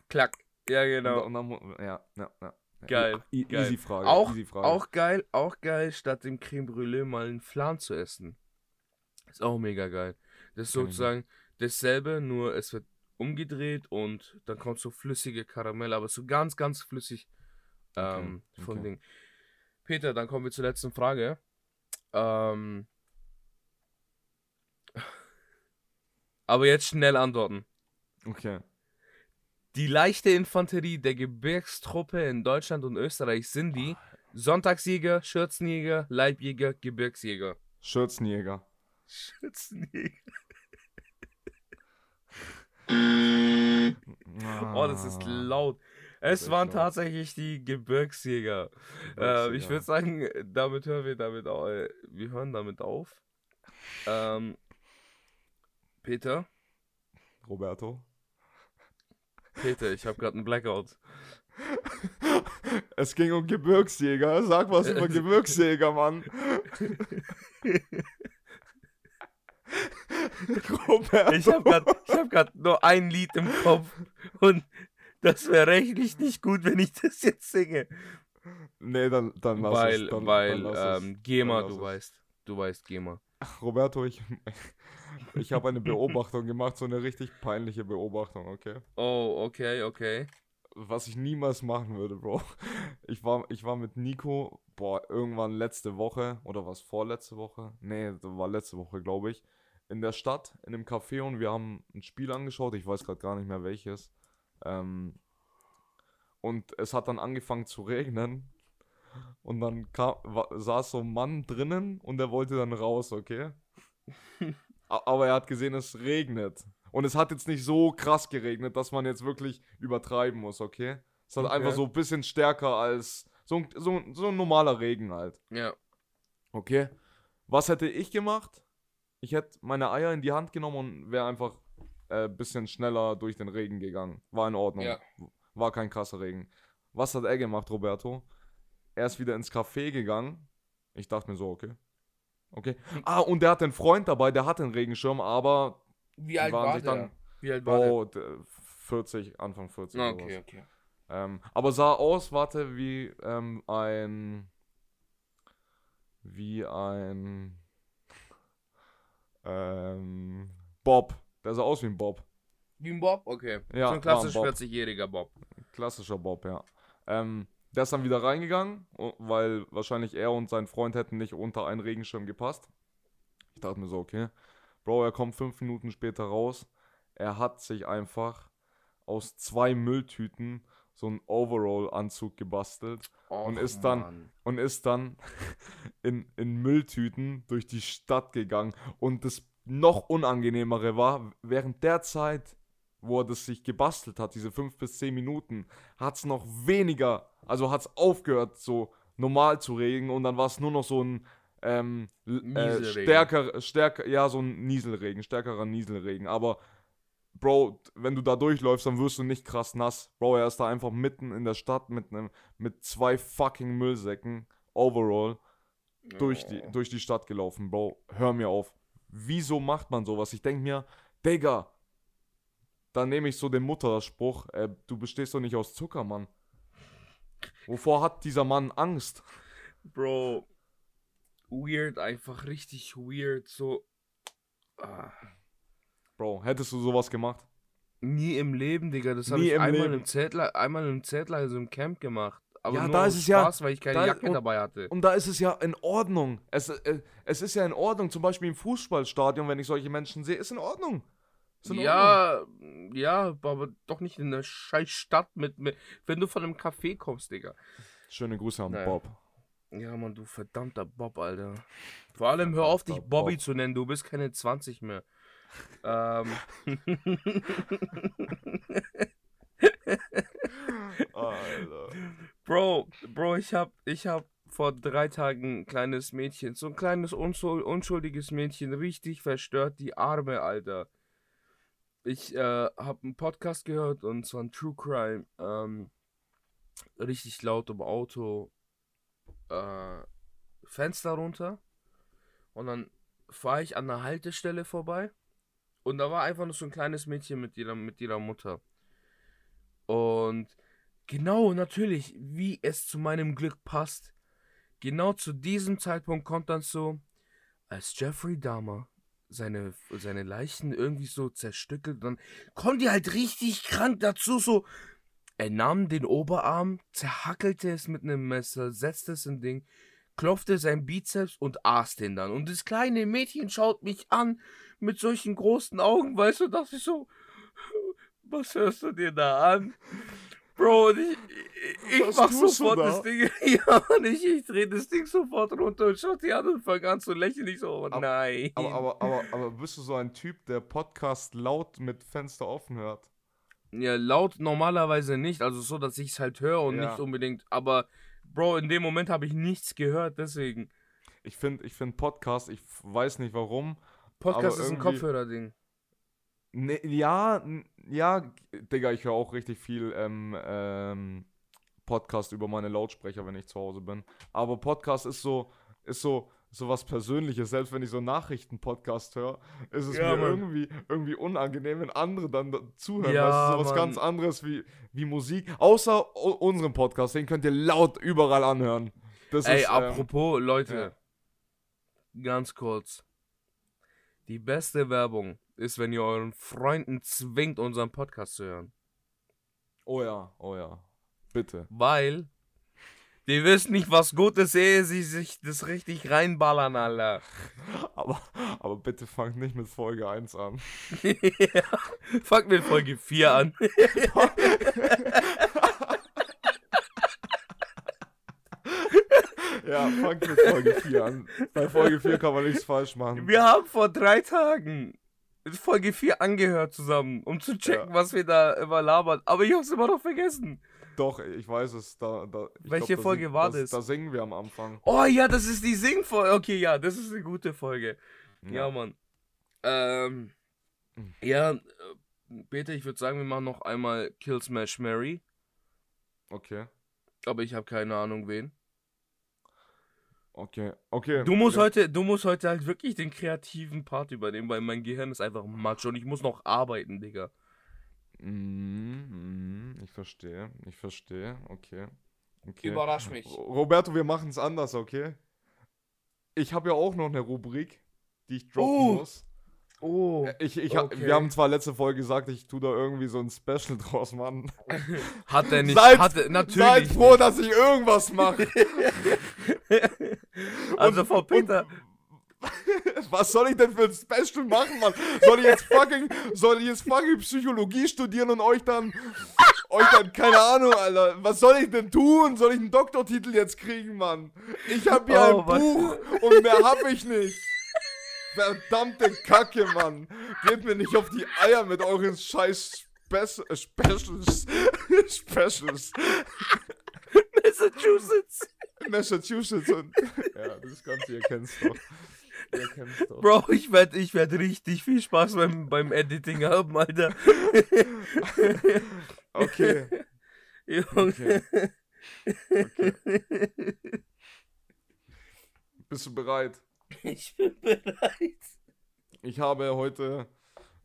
[0.07, 0.37] Klack.
[0.69, 1.15] Ja, Und, genau.
[1.15, 2.53] da- und dann, ja, ja, ja.
[2.87, 3.65] Geil, E geil.
[3.65, 4.07] Easy Frage.
[4.07, 4.67] Auch, easy Frage.
[4.67, 8.37] auch geil, auch geil, statt dem Creme Brûlée mal einen Flan zu essen.
[9.29, 10.15] Ist auch mega geil.
[10.55, 11.25] Das ist sozusagen
[11.59, 12.85] dasselbe, nur es wird
[13.17, 17.27] umgedreht und dann kommt so flüssige Karamell, aber so ganz, ganz flüssig
[17.95, 18.89] ähm, Okay, von okay.
[18.89, 19.01] Ding.
[19.83, 21.37] Peter, dann kommen wir zur letzten Frage.
[22.13, 22.87] Ähm,
[26.47, 27.65] aber jetzt schnell antworten.
[28.25, 28.59] Okay.
[29.75, 33.95] Die leichte Infanterie der Gebirgstruppe in Deutschland und Österreich sind die
[34.33, 37.55] Sonntagsjäger, Schürzenjäger, Leibjäger, Gebirgsjäger.
[37.81, 38.65] Schürzenjäger.
[39.07, 40.11] Schürzenjäger.
[44.41, 45.79] Ah, Oh, das ist laut.
[46.21, 48.69] Es waren tatsächlich die Gebirgsjäger.
[49.17, 53.15] Äh, ich würde sagen, damit hören wir damit au- äh, wir hören damit auf.
[54.05, 54.57] Ähm,
[56.03, 56.45] Peter,
[57.47, 58.01] Roberto.
[59.61, 60.97] Peter, ich habe gerade einen Blackout.
[62.95, 64.43] Es ging um Gebirgsjäger.
[64.43, 66.23] Sag was über Gebirgsjäger, Mann.
[70.87, 71.31] Roberto.
[71.35, 73.87] Ich habe gerade hab grad nur ein Lied im Kopf
[74.39, 74.63] und
[75.21, 77.87] das wäre rechtlich nicht gut, wenn ich das jetzt singe.
[78.79, 80.09] Nee, dann, dann lass weil, es.
[80.09, 81.03] Dann, weil, dann lass es.
[81.03, 81.81] ähm, GEMA, Dann lass du es.
[81.83, 82.21] weißt.
[82.45, 83.21] Du weißt GEMA.
[83.61, 84.21] Roberto, ich,
[85.35, 88.75] ich habe eine Beobachtung gemacht, so eine richtig peinliche Beobachtung, okay?
[88.95, 90.27] Oh, okay, okay.
[90.75, 92.41] Was ich niemals machen würde, Bro.
[93.07, 97.73] Ich war, ich war mit Nico, boah, irgendwann letzte Woche, oder was, vorletzte Woche?
[97.81, 99.43] Nee, das war letzte Woche, glaube ich,
[99.89, 103.19] in der Stadt, in einem Café und wir haben ein Spiel angeschaut, ich weiß gerade
[103.19, 104.11] gar nicht mehr welches.
[104.63, 105.15] Ähm,
[106.41, 108.49] und es hat dann angefangen zu regnen.
[109.41, 110.15] Und dann kam,
[110.55, 113.51] saß so ein Mann drinnen und er wollte dann raus, okay?
[114.89, 116.65] Aber er hat gesehen, es regnet.
[116.91, 120.97] Und es hat jetzt nicht so krass geregnet, dass man jetzt wirklich übertreiben muss, okay?
[121.27, 121.53] Es hat Okay.
[121.53, 125.39] einfach so ein bisschen stärker als so ein, so, so ein normaler Regen halt.
[125.51, 125.73] Ja.
[126.51, 126.89] Okay.
[127.47, 128.63] Was hätte ich gemacht?
[129.21, 131.53] Ich hätte meine Eier in die Hand genommen und wäre einfach
[132.09, 134.21] ein äh, bisschen schneller durch den Regen gegangen.
[134.31, 134.85] War in Ordnung.
[134.85, 134.99] Ja.
[135.53, 136.49] War kein krasser Regen.
[136.93, 138.23] Was hat er gemacht, Roberto?
[138.95, 140.47] Er ist wieder ins Café gegangen.
[140.95, 141.73] Ich dachte mir so, okay.
[142.51, 142.75] Okay.
[143.03, 145.81] Ah, und der hat einen Freund dabei, der hat einen Regenschirm, aber
[146.17, 146.95] Wie alt waren war sich der?
[146.95, 147.11] dann.
[147.41, 147.91] Wie alt war der?
[147.91, 148.19] Oh, d-
[148.79, 149.99] 40, Anfang 40.
[150.01, 150.63] Ah, okay, okay.
[151.09, 154.49] Ähm, aber sah aus, warte, wie ähm, ein
[156.23, 157.55] wie ein
[159.45, 160.49] ähm,
[160.83, 161.15] Bob.
[161.43, 162.23] Der sah aus wie ein Bob.
[162.79, 163.21] Wie ein Bob?
[163.25, 163.61] Okay.
[163.73, 164.55] Ja, so ein klassisch war ein Bob.
[164.61, 165.31] 40-jähriger Bob.
[165.71, 166.63] Klassischer Bob, ja.
[167.07, 171.33] Ähm, der ist dann wieder reingegangen, o- weil wahrscheinlich er und sein Freund hätten nicht
[171.33, 172.69] unter einen Regenschirm gepasst.
[173.55, 174.29] Ich dachte mir so, okay.
[174.85, 176.67] Bro, er kommt fünf Minuten später raus.
[177.15, 178.49] Er hat sich einfach
[179.05, 184.31] aus zwei Mülltüten so einen Overall-Anzug gebastelt und Och, ist dann Mann.
[184.43, 185.17] und ist dann
[186.03, 188.73] in, in Mülltüten durch die Stadt gegangen.
[188.99, 192.55] Und das noch unangenehmere war, während der Zeit,
[193.01, 195.65] wo er das sich gebastelt hat, diese fünf bis zehn Minuten,
[195.97, 200.45] hat es noch weniger, also hat es aufgehört, so normal zu regen und dann war
[200.47, 201.25] es nur noch so ein
[201.61, 206.27] ähm, äh, stärker, stärker, ja, so ein Nieselregen, stärkerer Nieselregen.
[206.27, 206.57] Aber
[207.33, 210.11] Bro, wenn du da durchläufst, dann wirst du nicht krass nass.
[210.19, 214.45] Bro, er ist da einfach mitten in der Stadt mit einem mit zwei fucking Müllsäcken
[214.73, 215.37] overall
[216.17, 216.71] durch die, Oh.
[216.71, 217.97] durch die Stadt gelaufen, Bro.
[218.09, 218.73] Hör mir auf.
[219.09, 220.33] Wieso macht man sowas?
[220.33, 220.85] Ich denke mir,
[221.25, 221.69] Digga,
[222.93, 226.27] dann nehme ich so den Mutterspruch, äh, du bestehst doch nicht aus Zucker, Mann.
[227.67, 229.23] Wovor hat dieser Mann Angst?
[229.83, 230.47] Bro,
[231.49, 233.85] weird, einfach richtig weird, so.
[234.77, 235.11] Ah.
[236.17, 237.45] Bro, hättest du sowas gemacht?
[238.01, 239.13] Nie im Leben, Digga.
[239.13, 239.93] Das habe ich im einmal Leben.
[239.95, 242.41] im Zeltlager, einmal im Zeltlager, so im Camp gemacht.
[242.61, 244.59] Aber Ja, nur da ist es ja- Spaß, weil ich keine da- Jacke und- dabei
[244.59, 244.87] hatte.
[244.89, 246.41] Und da ist es ja in Ordnung.
[246.51, 250.23] Es, äh, es ist ja in Ordnung, zum Beispiel im Fußballstadion, wenn ich solche Menschen
[250.23, 251.03] sehe, ist in Ordnung.
[251.67, 251.83] Ordnung.
[251.83, 252.45] Ja,
[252.93, 256.97] ja, aber doch nicht in einer scheiß Stadt mit, mit wenn du von einem Café
[256.97, 257.53] kommst, Digga.
[258.09, 258.85] Schöne Grüße an Naja.
[258.85, 259.07] Bob.
[259.71, 261.53] Ja, Mann, du verdammter Bob, Alter.
[262.13, 263.41] Vor allem hör auf, dich Bobby Bob.
[263.41, 265.03] zu nennen, du bist keine 20 mehr.
[265.83, 266.31] ähm.
[271.13, 271.89] Alter.
[272.45, 277.13] Bro, Bro, ich hab, ich hab vor drei Tagen ein kleines Mädchen, so ein kleines
[277.13, 280.87] unschul unschuldiges Mädchen, richtig verstört, die Arme, Alter.
[282.09, 285.91] Ich äh, hab einen Podcast gehört und zwar ein True Crime, ähm,
[286.97, 288.51] richtig laut im Auto,
[289.49, 289.99] äh,
[290.63, 291.61] Fenster runter
[292.53, 292.89] und dann
[293.29, 295.11] fahre ich an einer Haltestelle vorbei
[295.83, 298.59] und da war einfach nur so ein kleines Mädchen mit ihrer, mit ihrer Mutter.
[299.85, 300.49] Und
[301.05, 304.15] Genau, natürlich, wie es zu meinem Glück passt.
[304.79, 306.99] Genau zu diesem Zeitpunkt kommt dann so,
[307.67, 308.87] als Jeffrey Dahmer
[309.29, 312.19] seine, seine Leichen irgendwie so zerstückelt, dann
[312.55, 314.65] kommt die halt richtig krank dazu, so,
[315.37, 319.65] er nahm den Oberarm, zerhackelte es mit einem Messer, setzte es in Ding,
[320.17, 322.31] klopfte sein Bizeps und aß den dann.
[322.31, 324.41] Und das kleine Mädchen schaut mich an
[324.79, 327.07] mit solchen großen Augen, weißt du, dachte ich so,
[328.23, 329.73] was hörst du dir da an?
[330.59, 331.17] Bro, ich,
[331.93, 332.83] ich, Was mach sofort da?
[332.83, 333.29] das Ding.
[333.45, 336.83] Ja, und ich, ich dreh das Ding sofort runter und schau die an und fang
[336.83, 337.47] an zu lächeln.
[337.47, 338.51] Ich so, oh Aber- nein.
[338.55, 342.75] Aber, aber, aber, aber bist du so ein Typ, der Podcast laut mit Fenster offen
[342.77, 343.07] hört?
[343.71, 345.41] Ja, laut normalerweise nicht.
[345.41, 346.89] Also so, dass ich es halt höre und Ja.
[346.89, 347.45] nicht unbedingt.
[347.49, 347.87] Aber,
[348.25, 350.69] Bro, in dem Moment habe ich nichts gehört, deswegen.
[351.23, 353.77] Ich finde ich find Podcast, ich weiß nicht warum.
[354.19, 355.53] Podcast ist ein Kopfhörer-Ding.
[356.51, 357.43] Ne, ja,
[357.89, 358.31] ja,
[358.71, 361.25] Digga, ich höre auch richtig viel ähm, ähm,
[361.85, 364.03] Podcast über meine Lautsprecher, wenn ich zu Hause bin.
[364.33, 365.51] Aber Podcast ist so,
[365.83, 367.51] ist so, so was Persönliches.
[367.51, 369.39] Selbst wenn ich so Nachrichten-Podcast höre,
[369.71, 370.29] ist es Ja, mir Mann.
[370.39, 373.13] irgendwie, irgendwie unangenehm, wenn andere dann da zuhören.
[373.13, 373.75] Ja, weißt du, so was Mann.
[373.77, 375.51] ganz anderes wie, wie Musik.
[375.59, 378.91] Außer u- unseren Podcast, den könnt ihr laut überall anhören.
[379.31, 380.95] Das Ey, ist, ähm, apropos, Leute.
[382.23, 383.03] Ganz kurz.
[384.27, 388.71] Die beste Werbung ist, wenn ihr euren Freunden zwingt, unseren Podcast zu hören.
[389.85, 390.83] oh ja, oh ja.
[391.31, 391.67] Bitte.
[391.69, 392.27] Weil
[393.27, 397.21] die wissen nicht, was gut ist, ehe sie sich das richtig reinballern, Alter.
[397.95, 398.21] Aber,
[398.59, 400.59] aber bitte fangt nicht mit Folge 1 an.
[401.03, 401.63] ja.
[402.23, 403.53] Fang mit Folge 4 an.
[409.69, 411.29] Ja, fangt mit Folge 4 an.
[411.53, 413.27] Bei Folge 4 kann man nichts falsch machen.
[413.27, 414.97] Wir haben vor drei Tagen
[415.57, 417.93] Folge 4 angehört zusammen, um zu checken, Ja.
[417.93, 419.21] was wir da immer labern.
[419.25, 420.61] Aber ich hab's immer noch vergessen.
[420.95, 421.97] Doch, ich weiß es.
[421.97, 423.69] Da, da, Welche da Folge sing- war das?
[423.69, 424.79] Da singen wir am Anfang.
[424.83, 426.33] Oh ja, das ist die Singfolge.
[426.33, 427.97] Okay, ja, das ist eine gute Folge.
[428.49, 428.95] Ja, Mann.
[429.63, 430.31] Ähm,
[431.21, 431.59] ja, äh,
[432.49, 435.21] Peter, ich würde sagen, wir machen noch einmal Kill Smash Mary.
[436.29, 436.65] Okay.
[437.25, 438.51] Aber ich habe keine Ahnung wen.
[440.39, 440.71] Okay.
[440.91, 441.23] Okay.
[441.25, 441.63] Du musst ja.
[441.63, 445.43] heute, du musst heute halt wirklich den kreativen Part übernehmen, weil mein Gehirn ist einfach
[445.45, 447.29] matsch und ich muss noch arbeiten, Digga.
[448.21, 450.49] Mhm, ich verstehe.
[450.67, 451.37] Ich verstehe.
[451.49, 451.87] Okay.
[452.47, 452.67] okay.
[452.69, 453.25] Überrasch mich.
[453.25, 455.13] Roberto, wir machen es anders, okay?
[456.35, 457.81] ich habe ja auch noch eine Rubrik,
[458.29, 458.93] die ich droppen Oh.
[458.93, 459.25] muss.
[459.81, 460.27] Oh.
[460.39, 461.05] Ich, ich, ha- okay.
[461.05, 464.49] Wir haben zwar letzte Folge gesagt, ich tue da irgendwie so ein Special draus, Mann.
[465.25, 465.77] Hat er nicht.
[465.77, 466.65] Seid- hat er, natürlich.
[466.65, 468.47] Seid froh, dass ich irgendwas mache.
[470.79, 471.65] also Frau Peter.
[473.09, 474.93] Was soll ich denn für ein Special machen, Mann?
[475.25, 478.93] Soll ich jetzt fucking, soll ich jetzt fucking Psychologie studieren und euch dann,
[479.69, 482.37] euch dann, keine Ahnung, Alter, was soll ich denn tun?
[482.37, 484.31] Soll ich einen Doktortitel jetzt kriegen, Mann?
[484.69, 487.37] Ich hab hier Oh, ein was- Buch und mehr hab ich nicht.
[488.35, 490.07] Verdammte Kacke, Mann.
[490.47, 493.17] Geht mir nicht auf die Eier mit euren scheiß Spe
[493.49, 494.45] äh, Specials.
[495.09, 495.91] Specials.
[497.59, 498.47] Massachusetts.
[498.89, 499.93] Massachusetts und.
[500.35, 501.75] Ja, das Ganze, ihr kennt's doch.
[502.53, 503.21] Ihr kennt's doch.
[503.21, 507.13] Bro, ich werde ich werd richtig viel Spaß beim, beim Editing haben, Alter.
[509.31, 509.87] Okay.
[510.65, 510.85] Junge.
[510.95, 511.41] Okay.
[515.87, 516.59] Bist du bereit?
[517.03, 518.19] Ich bin bereit.
[519.21, 520.27] Ich habe heute,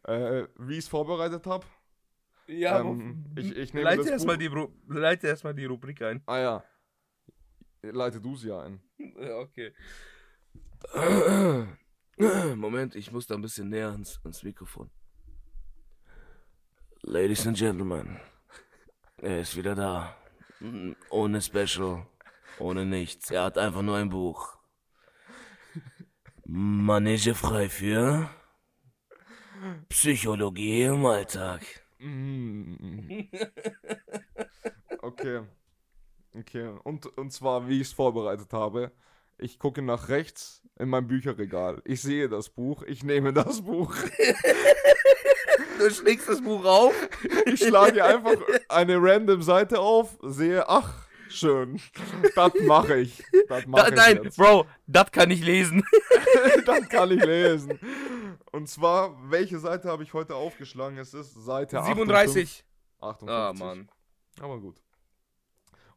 [0.04, 1.66] äh, wie ich es vorbereitet habe.
[2.46, 4.50] Ja, Ähm, aber ich- ich nehme leite erstmal die,
[4.88, 6.22] leite erst mal die Rubrik ein.
[6.26, 6.64] Ah ja.
[7.82, 8.80] Leite du sie ein.
[8.98, 9.72] Ja, okay.
[12.56, 14.90] Moment, ich muss da ein bisschen näher ans, ans Mikrofon.
[17.02, 18.20] Ladies and Gentlemen,
[19.18, 20.16] er ist wieder da.
[21.10, 22.06] Ohne Special,
[22.58, 23.30] ohne nichts.
[23.30, 24.56] Er hat einfach nur ein Buch.
[26.46, 28.30] Manege frei für
[29.88, 31.62] Psychologie im Alltag.
[32.04, 33.28] Mm.
[35.00, 35.42] Okay.
[36.36, 36.70] Okay.
[36.82, 38.92] Und, und zwar, wie ich es vorbereitet habe.
[39.36, 41.82] Ich gucke nach rechts in mein Bücherregal.
[41.84, 42.82] Ich sehe das Buch.
[42.84, 43.94] Ich nehme das Buch.
[45.78, 46.94] Du schlägst das Buch auf?
[47.46, 48.36] Ich schlage einfach
[48.68, 51.03] eine random Seite auf, sehe, ach,
[51.34, 51.80] schön.
[52.34, 53.22] Das mache ich.
[53.48, 54.36] Das mache Da, ich nein, jetzt.
[54.36, 55.82] Bro, das kann ich lesen.
[56.66, 57.78] das kann ich lesen.
[58.52, 60.98] Und zwar, welche Seite habe ich heute aufgeschlagen?
[60.98, 62.64] Es ist Seite 37.
[63.00, 63.28] 58.
[63.28, 63.88] Ah, Mann.
[64.40, 64.80] Aber gut.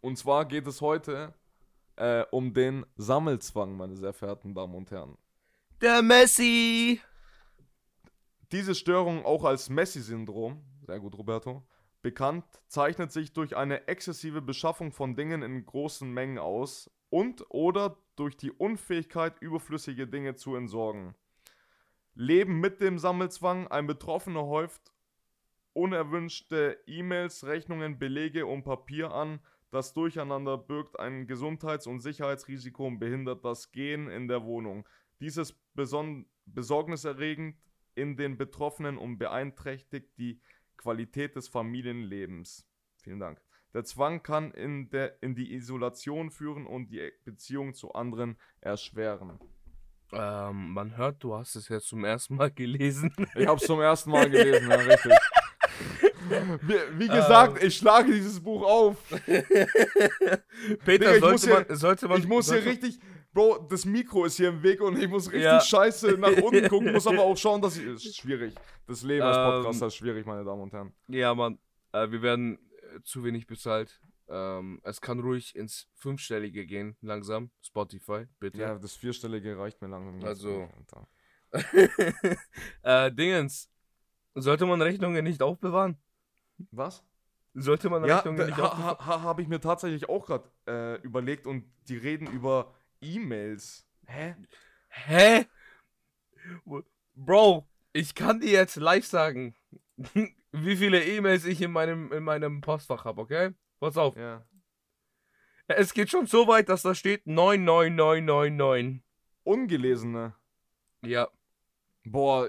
[0.01, 1.33] Und zwar geht es heute
[1.95, 5.17] äh, um den Sammelzwang, meine sehr verehrten Damen und Herren.
[5.81, 7.01] Der Messi.
[8.51, 11.63] Diese Störung, auch als Messi-Syndrom, sehr gut, Roberto,
[12.07, 17.97] bekannt, zeichnet sich durch eine exzessive Beschaffung von Dingen in großen Mengen aus und oder
[18.15, 21.15] durch die Unfähigkeit, überflüssige Dinge zu entsorgen.
[22.15, 24.93] Leben mit dem Sammelzwang, ein Betroffener häuft
[25.73, 29.41] unerwünschte E-Mails, Rechnungen, Belege und Papier an.
[29.69, 34.87] Das Durcheinander birgt ein Gesundheits- und Sicherheitsrisiko und behindert das Gehen in der Wohnung.
[35.19, 37.57] Dies ist besorgniserregend
[37.95, 40.39] in den Betroffenen und beeinträchtigt die
[40.77, 42.65] Qualität des Familienlebens.
[43.03, 43.41] Vielen Dank.
[43.73, 49.39] Der Zwang kann in, der, in die Isolation führen und die Beziehung zu anderen erschweren.
[50.13, 53.13] Ähm, man hört, du hast es jetzt zum ersten Mal gelesen.
[53.35, 55.11] Ich habe es zum ersten Mal gelesen, ja, richtig.
[56.61, 58.97] Wie, wie gesagt, ich schlage dieses Buch auf.
[60.83, 62.19] Peter, Digga, sollte, hier- man, sollte man.
[62.19, 62.99] Ich muss hier sollte, richtig,
[63.33, 65.59] Bro, das Mikro ist hier im Weg und ich muss richtig Ja.
[65.61, 67.85] scheiße nach unten gucken, muss aber auch schauen, dass ich.
[67.85, 68.55] Ist schwierig.
[68.87, 70.93] Das Leben als Ähm, Podcaster ist schwierig, meine Damen und Herren.
[71.07, 71.59] Ja, Mann.
[71.91, 72.57] Äh, wir werden
[72.95, 74.01] äh, zu wenig bezahlt.
[74.29, 77.51] Ähm, es kann ruhig ins Fünfstellige gehen, langsam.
[77.61, 78.57] Spotify, bitte.
[78.59, 80.23] Ja, das Vierstellige reicht mir langsam.
[80.27, 80.67] Also-
[82.83, 83.69] äh, Dingens.
[84.35, 85.97] Sollte man Rechnungen nicht aufbewahren?
[86.71, 87.03] Was?
[87.53, 88.97] Sollte man Ja, Rechnungen nicht ha, aufbewahren?
[88.99, 93.85] ha, ha, habe ich mir tatsächlich auch gerade äh, überlegt und die reden über E-Mails.
[94.05, 94.35] Hä?
[94.89, 95.45] Hä?
[97.15, 99.55] Bro, ich kann dir jetzt live sagen,
[100.51, 103.53] wie viele E-Mails ich in meinem, in meinem Postfach habe, okay?
[103.79, 104.15] Pass auf.
[104.15, 104.45] Ja.
[105.67, 109.03] Es geht schon so weit, dass da steht 99999.
[109.43, 110.35] Ungelesene.
[111.03, 111.27] Ja.
[112.03, 112.47] Boah,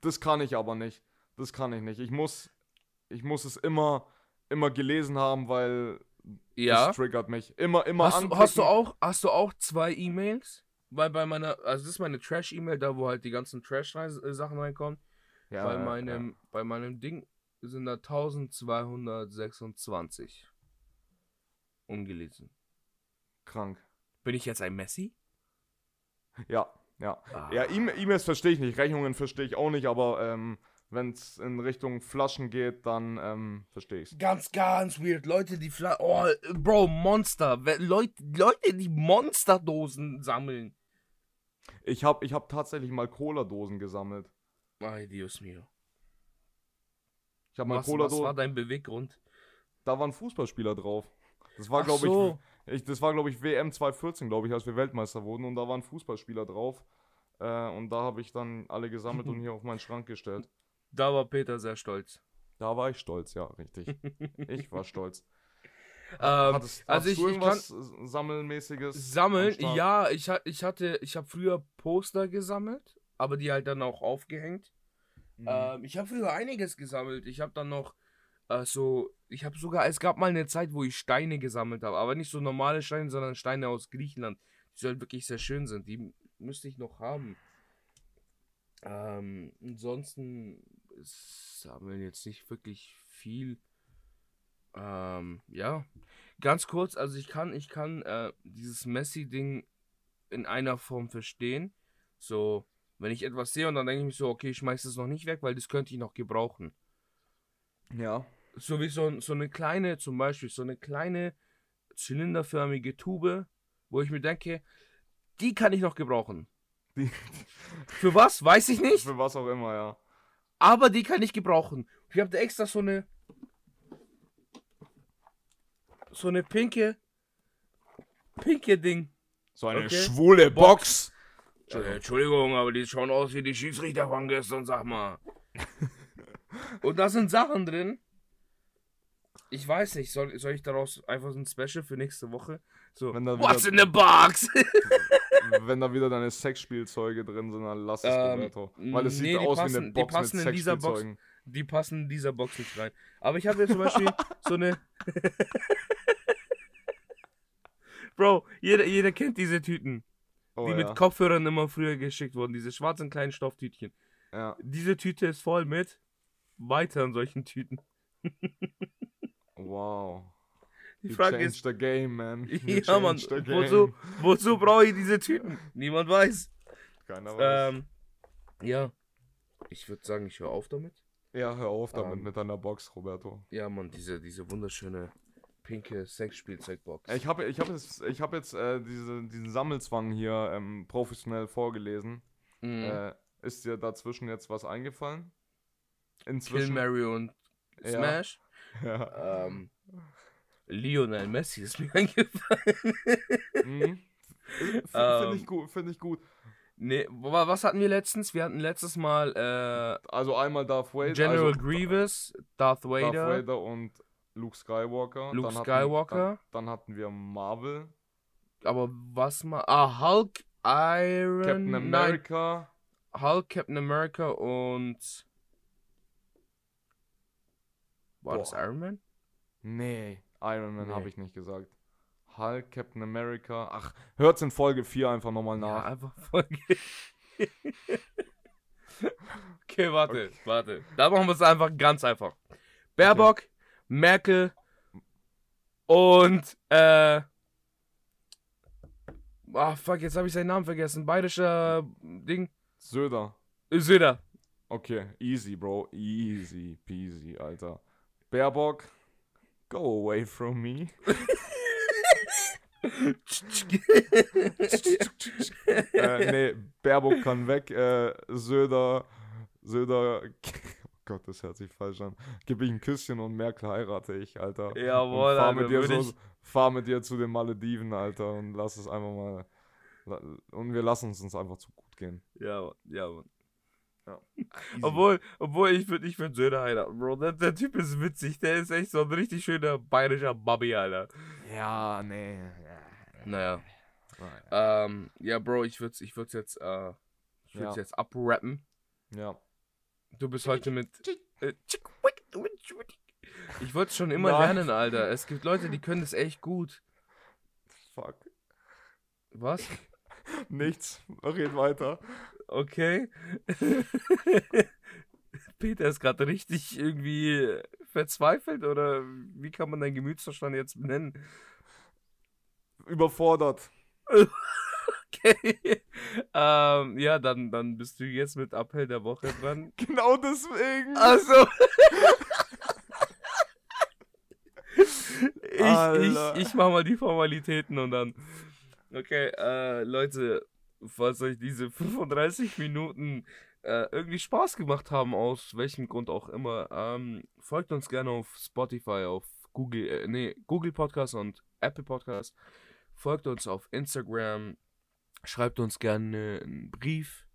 [0.00, 1.02] das kann ich aber nicht.
[1.36, 2.00] Das kann ich nicht.
[2.00, 2.50] Ich muss,
[3.08, 4.06] ich muss es immer,
[4.48, 6.00] immer gelesen haben, weil
[6.64, 6.86] Ja.
[6.88, 7.56] das triggert mich.
[7.58, 8.92] Immer, immer Hast, du- hast du anklicken.
[8.92, 10.64] auch, hast du auch zwei E-Mails?
[10.90, 14.98] Weil bei meiner, also das ist meine Trash-E-Mail, da wo halt die ganzen Trash-Sachen reinkommen.
[15.50, 17.26] Ja, bei ja, meinem, bei meinem Ding
[17.60, 20.48] sind da 1226
[21.86, 22.50] ungelesen.
[22.50, 22.56] Ja.
[23.52, 23.78] Krank.
[24.22, 25.14] Bin ich jetzt ein Messi?
[26.48, 27.22] Ja, ja.
[27.32, 27.50] Ah.
[27.52, 30.58] Ja, E-Mails verstehe ich nicht, Rechnungen verstehe ich auch nicht, aber ähm,
[30.90, 35.24] wenn es in Richtung Flaschen geht, dann ähm, verstehe ich Ganz, ganz weird.
[35.26, 37.64] Leute, die Fla Oh, Bro, Monster.
[37.64, 38.12] Wer- Leute,
[38.74, 40.74] die Monsterdosen sammeln.
[41.84, 44.30] Ich habe ich hab tatsächlich mal Cola-Dosen gesammelt.
[44.80, 45.62] Ay, Dios mío.
[47.52, 49.18] Ich habe mal Was, was Cola-Dosen, war dein Beweggrund?
[49.84, 51.10] da waren Fußballspieler drauf.
[51.56, 52.38] Das war, glaube ich, so.
[52.66, 55.66] Ich, das war, glaube ich, WM 2014, glaube ich, als wir Weltmeister wurden und da
[55.66, 56.84] waren Fußballspieler drauf.
[57.40, 60.48] Äh, und da habe ich dann alle gesammelt und hier auf meinen Schrank gestellt.
[60.92, 62.20] Da war Peter sehr stolz.
[62.58, 63.88] Da war ich stolz, ja, richtig.
[64.48, 65.24] Ich war stolz.
[66.14, 67.72] Ähm, Hattest, also ich, du ich kann irgendwas
[68.10, 69.12] Sammelmäßiges?
[69.12, 74.02] sammeln, ja, ich, ich hatte, ich habe früher Poster gesammelt, aber die halt dann auch
[74.02, 74.72] aufgehängt.
[75.36, 75.46] Mhm.
[75.48, 77.26] Ähm, ich habe früher einiges gesammelt.
[77.26, 77.94] Ich habe dann noch
[78.48, 81.96] äh, so, ich habe sogar, es gab mal eine Zeit, wo ich Steine gesammelt habe,
[81.96, 84.38] aber nicht so normale Steine, sondern Steine aus Griechenland,
[84.80, 85.86] die halt wirklich sehr schön sind.
[85.88, 87.36] Die müsste ich noch haben.
[88.82, 90.62] Ähm, ansonsten
[91.04, 93.58] sammeln jetzt nicht wirklich viel.
[94.74, 95.84] Ähm, ja,
[96.40, 99.66] ganz kurz, also ich kann, ich kann äh, dieses Messi-Ding
[100.30, 101.72] in einer Form verstehen.
[102.18, 102.66] So,
[102.98, 105.06] wenn ich etwas sehe und dann denke ich mir so, okay, ich schmeiß es noch
[105.06, 106.72] nicht weg, weil das könnte ich noch gebrauchen.
[107.94, 108.24] Ja.
[108.56, 111.34] So wie so, so eine kleine, zum Beispiel, so eine kleine
[111.96, 113.46] zylinderförmige Tube,
[113.88, 114.62] wo ich mir denke,
[115.40, 116.46] die kann ich noch gebrauchen.
[117.86, 118.44] Für was?
[118.44, 119.04] Weiß ich nicht.
[119.04, 119.96] für was auch immer, ja.
[120.60, 121.88] Aber die kann ich gebrauchen.
[122.12, 123.06] Ich habe da extra so eine.
[126.12, 126.96] So eine pinke.
[128.40, 129.08] Pinke Ding.
[129.54, 129.96] So eine Okay.
[129.96, 131.12] schwule Box.
[131.68, 135.18] Äh, Entschuldigung, aber die schauen aus wie die Schiedsrichter von gestern, sag mal.
[136.82, 137.98] Und da sind Sachen drin.
[139.48, 142.60] Ich weiß nicht, soll, soll ich daraus einfach so ein Special für nächste Woche?
[142.94, 144.46] So, Wenn da what's wieder- in the box?
[145.62, 148.72] Wenn da wieder deine Sexspielzeuge drin sind, dann lass es, Ähm, Roberto.
[148.76, 150.76] Weil es nee, sieht die aus wie passen- eine die Box passen mit in dieser
[150.76, 151.04] Box.
[151.46, 152.90] Die passen in dieser Box nicht rein.
[153.20, 154.06] Aber ich habe hier zum Beispiel
[154.46, 154.78] so eine.
[158.16, 160.04] Bro, jeder, jeder kennt diese Tüten,
[160.56, 160.76] Oh, die ja.
[160.76, 162.52] mit Kopfhörern immer früher geschickt wurden.
[162.52, 163.92] Diese schwarzen kleinen Stofftütchen.
[164.32, 164.56] ja.
[164.60, 165.98] Diese Tüte ist voll mit
[166.58, 167.80] weiteren solchen Tüten.
[169.70, 170.24] Wow.
[171.02, 172.44] Die You Frage ist, the game, man.
[172.48, 175.58] You ja Mann, wozu, wozu brauche ich diese Tüten?
[175.74, 176.50] Niemand weiß.
[177.06, 177.74] Keiner weiß.
[177.74, 177.84] Ähm,
[178.62, 178.92] ja.
[179.68, 180.92] Ich würde sagen, ich höre auf damit.
[181.32, 183.44] ja, hör auf damit ähm, mit deiner Box, Roberto.
[183.50, 185.12] Ja, Mann, diese, diese wunderschöne
[185.62, 187.08] pinke Sexspielzeugbox.
[187.14, 191.46] Ich habe ich hab jetzt, ich hab jetzt äh, diese, diesen Sammelzwang hier ähm, professionell
[191.46, 192.22] vorgelesen.
[192.60, 192.82] Mhm.
[192.82, 195.30] Äh, ist dir dazwischen jetzt was eingefallen?
[196.24, 196.74] Kill Inzwischen.
[196.74, 197.32] Mary und.
[197.86, 198.38] Smash.
[198.38, 198.49] Ja.
[198.84, 199.70] Ähm,
[200.66, 202.94] Lionel Messi ist mir eingefallen.
[203.64, 203.98] Mhm.
[204.42, 206.20] Finde Ähm, ich gut, finde ich gut.
[206.76, 208.34] nee, wa- was hatten wir letztens?
[208.34, 213.46] Wir hatten letztes Mal äh, Also einmal Darth Vader, General also Grievous, Darth Vader, Darth
[213.46, 213.92] Vader und
[214.34, 215.32] Luke Skywalker.
[215.32, 216.16] Luke Dann hatten- Skywalker.
[216.16, 217.88] Dann, dann hatten wir Marvel,
[218.64, 219.62] aber was mal?
[219.66, 222.70] Ah, Hulk, Iron Captain nein, America.
[223.20, 225.26] Hulk, Captain America und
[228.22, 228.60] war das Boah.
[228.64, 228.98] Iron Man?
[229.62, 230.94] Nee, Iron Man Nee.
[230.94, 231.66] habe ich nicht gesagt.
[232.36, 233.68] Hulk, Captain America.
[233.72, 235.84] Ach, hört's in Folge 4 einfach nochmal Ja, nach.
[235.84, 236.56] einfach Folge.
[239.64, 240.84] okay, warte, warte.
[240.96, 242.34] Da machen wir es einfach ganz einfach.
[242.96, 243.42] Baerbock,
[243.88, 244.52] Merkel
[245.86, 247.22] und äh.
[249.52, 251.04] Ah, fuck, jetzt habe ich seinen Namen vergessen.
[251.04, 252.48] Bayerischer Ding.
[252.78, 253.34] Söder.
[253.72, 254.22] Söder.
[254.68, 255.88] Okay, easy, Bro.
[255.92, 257.80] Easy peasy, Alter.
[258.30, 258.84] Baerbock,
[259.68, 260.88] go away from me.
[265.66, 267.70] äh, nee, Baerbock kann weg.
[267.70, 269.04] Äh, Söder,
[269.62, 270.50] Söder, oh
[271.04, 272.16] Gott, das hört sich falsch an.
[272.46, 274.76] Gib ich ein Küsschen und Merkel heirate ich, Alter.
[274.76, 278.32] Jawohl, und fahr Alter, mit, dir so, ich- fahr mit dir zu den Malediven, Alter,
[278.32, 279.46] und lass es einfach mal.
[280.52, 282.22] Und wir lassen es uns einfach zu gut gehen.
[282.34, 283.24] Ja, ja, Mann.
[284.36, 284.48] Easy.
[284.82, 287.16] Obwohl, obwohl ich würde ich würd Söder heiraten, Bro.
[287.16, 288.38] Der, der Typ ist witzig.
[288.38, 291.08] Der ist echt so ein richtig schöner bayerischer Bobby, Alter.
[291.54, 292.38] Ja, nee.
[293.24, 293.60] Naja.
[294.50, 294.84] Ja.
[294.84, 296.90] Ähm, ja, Bro, ich würde ich würd's jetzt, äh,
[297.44, 297.82] ich würd's Ja.
[297.82, 298.64] jetzt abrappen.
[299.14, 299.36] ja.
[300.18, 300.88] Du bist heute mit.
[301.40, 301.54] Äh,
[303.60, 304.56] ich wollte schon immer Nein.
[304.56, 305.08] lernen, Alter.
[305.10, 306.82] Es gibt Leute, die können das echt gut.
[307.94, 308.16] Fuck.
[309.32, 309.62] Was?
[310.48, 311.00] Nichts.
[311.22, 311.98] Red weiter.
[312.50, 313.08] Okay.
[315.60, 321.14] Peter ist gerade richtig irgendwie verzweifelt oder wie kann man deinen Gemütszustand jetzt nennen?
[322.86, 323.70] Überfordert.
[325.12, 325.82] Okay.
[326.32, 329.72] ähm, ja, dann, dann bist du jetzt mit Appell der Woche dran.
[329.76, 330.96] Genau deswegen.
[330.96, 331.46] Also.
[335.52, 336.36] ich, Alter.
[336.36, 338.14] ich, ich mach mal die Formalitäten und dann.
[338.94, 340.46] Okay, äh, Leute,
[340.86, 343.24] falls euch diese 35 Minuten
[343.62, 348.34] äh, irgendwie Spaß gemacht haben, aus welchem Grund auch immer, ähm, folgt uns gerne auf
[348.36, 352.34] Spotify, auf Google, äh, nee, Google Podcast und Apple Podcast.
[352.94, 354.56] Folgt uns auf Instagram.
[355.24, 357.26] Schreibt uns gerne einen Brief.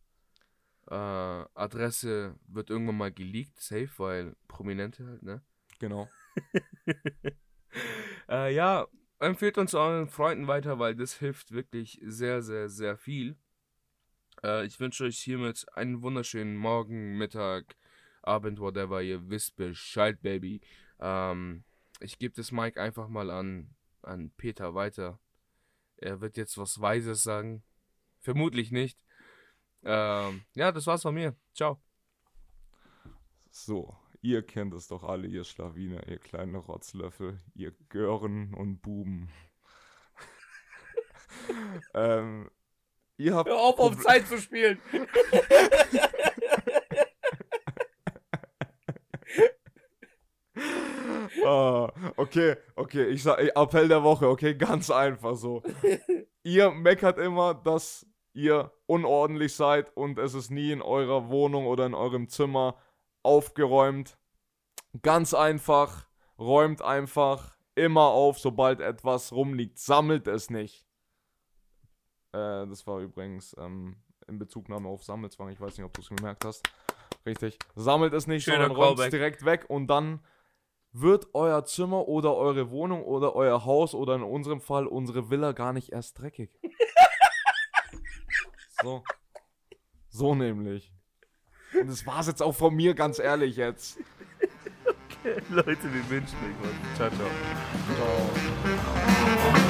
[0.90, 5.44] Äh, Adresse wird irgendwann mal geleakt, safe, weil Prominente halt, ne?
[5.80, 6.10] Genau.
[8.30, 8.88] äh, ja,
[9.20, 13.38] empfehlt uns euren Freunden weiter, weil das hilft wirklich sehr, sehr, sehr viel.
[14.44, 17.76] Äh, ich wünsche euch hiermit einen wunderschönen Morgen, Mittag,
[18.22, 19.02] Abend, whatever.
[19.02, 20.62] Ihr wisst Bescheid, Baby.
[21.00, 21.64] Ähm,
[22.00, 25.20] ich gebe das Mic einfach mal an, an Peter weiter.
[25.98, 27.64] Er wird jetzt was Weises sagen.
[28.20, 29.04] Vermutlich nicht.
[29.84, 31.36] Ähm, ja, das war's von mir.
[31.54, 31.80] Ciao.
[33.52, 33.96] So,
[34.26, 39.30] ihr kennt es doch alle, ihr Schlawiner, ihr kleine Rotzlöffel, ihr Gören und Buben.
[41.94, 42.50] ähm,
[43.18, 43.48] ihr habt.
[43.48, 44.82] Hör auf, auf Zeit zu spielen!
[51.46, 55.62] ah, okay, okay, ich sag, Appell der Woche, okay, ganz einfach so.
[56.42, 61.86] ihr meckert immer, dass ihr unordentlich seid und es ist nie in eurer Wohnung oder
[61.86, 62.76] in eurem Zimmer
[63.26, 64.18] aufgeräumt.
[65.02, 66.08] Ganz einfach,
[66.40, 69.78] räumt einfach immer auf, sobald etwas rumliegt.
[69.78, 70.88] Sammelt es nicht.
[72.32, 73.98] Äh, das war übrigens ähm,
[74.28, 75.50] in Bezugnahme auf Sammelzwang.
[75.50, 76.68] Ich weiß nicht, ob du es gemerkt hast.
[77.26, 77.58] Richtig.
[77.76, 80.24] Sammelt es nicht, Schöner sondern räumt es direkt weg und dann
[80.92, 85.52] wird euer Zimmer oder eure Wohnung oder euer Haus oder in unserem Fall unsere Villa
[85.52, 86.58] gar nicht erst dreckig.
[88.82, 89.04] so.
[90.10, 90.95] So nämlich.
[91.82, 93.98] Und das war's jetzt auch von mir, ganz ehrlich jetzt.
[95.50, 96.98] Leute, wir wünschen euch was.
[96.98, 97.30] Ciao, ciao.
[97.96, 99.62] Ciao.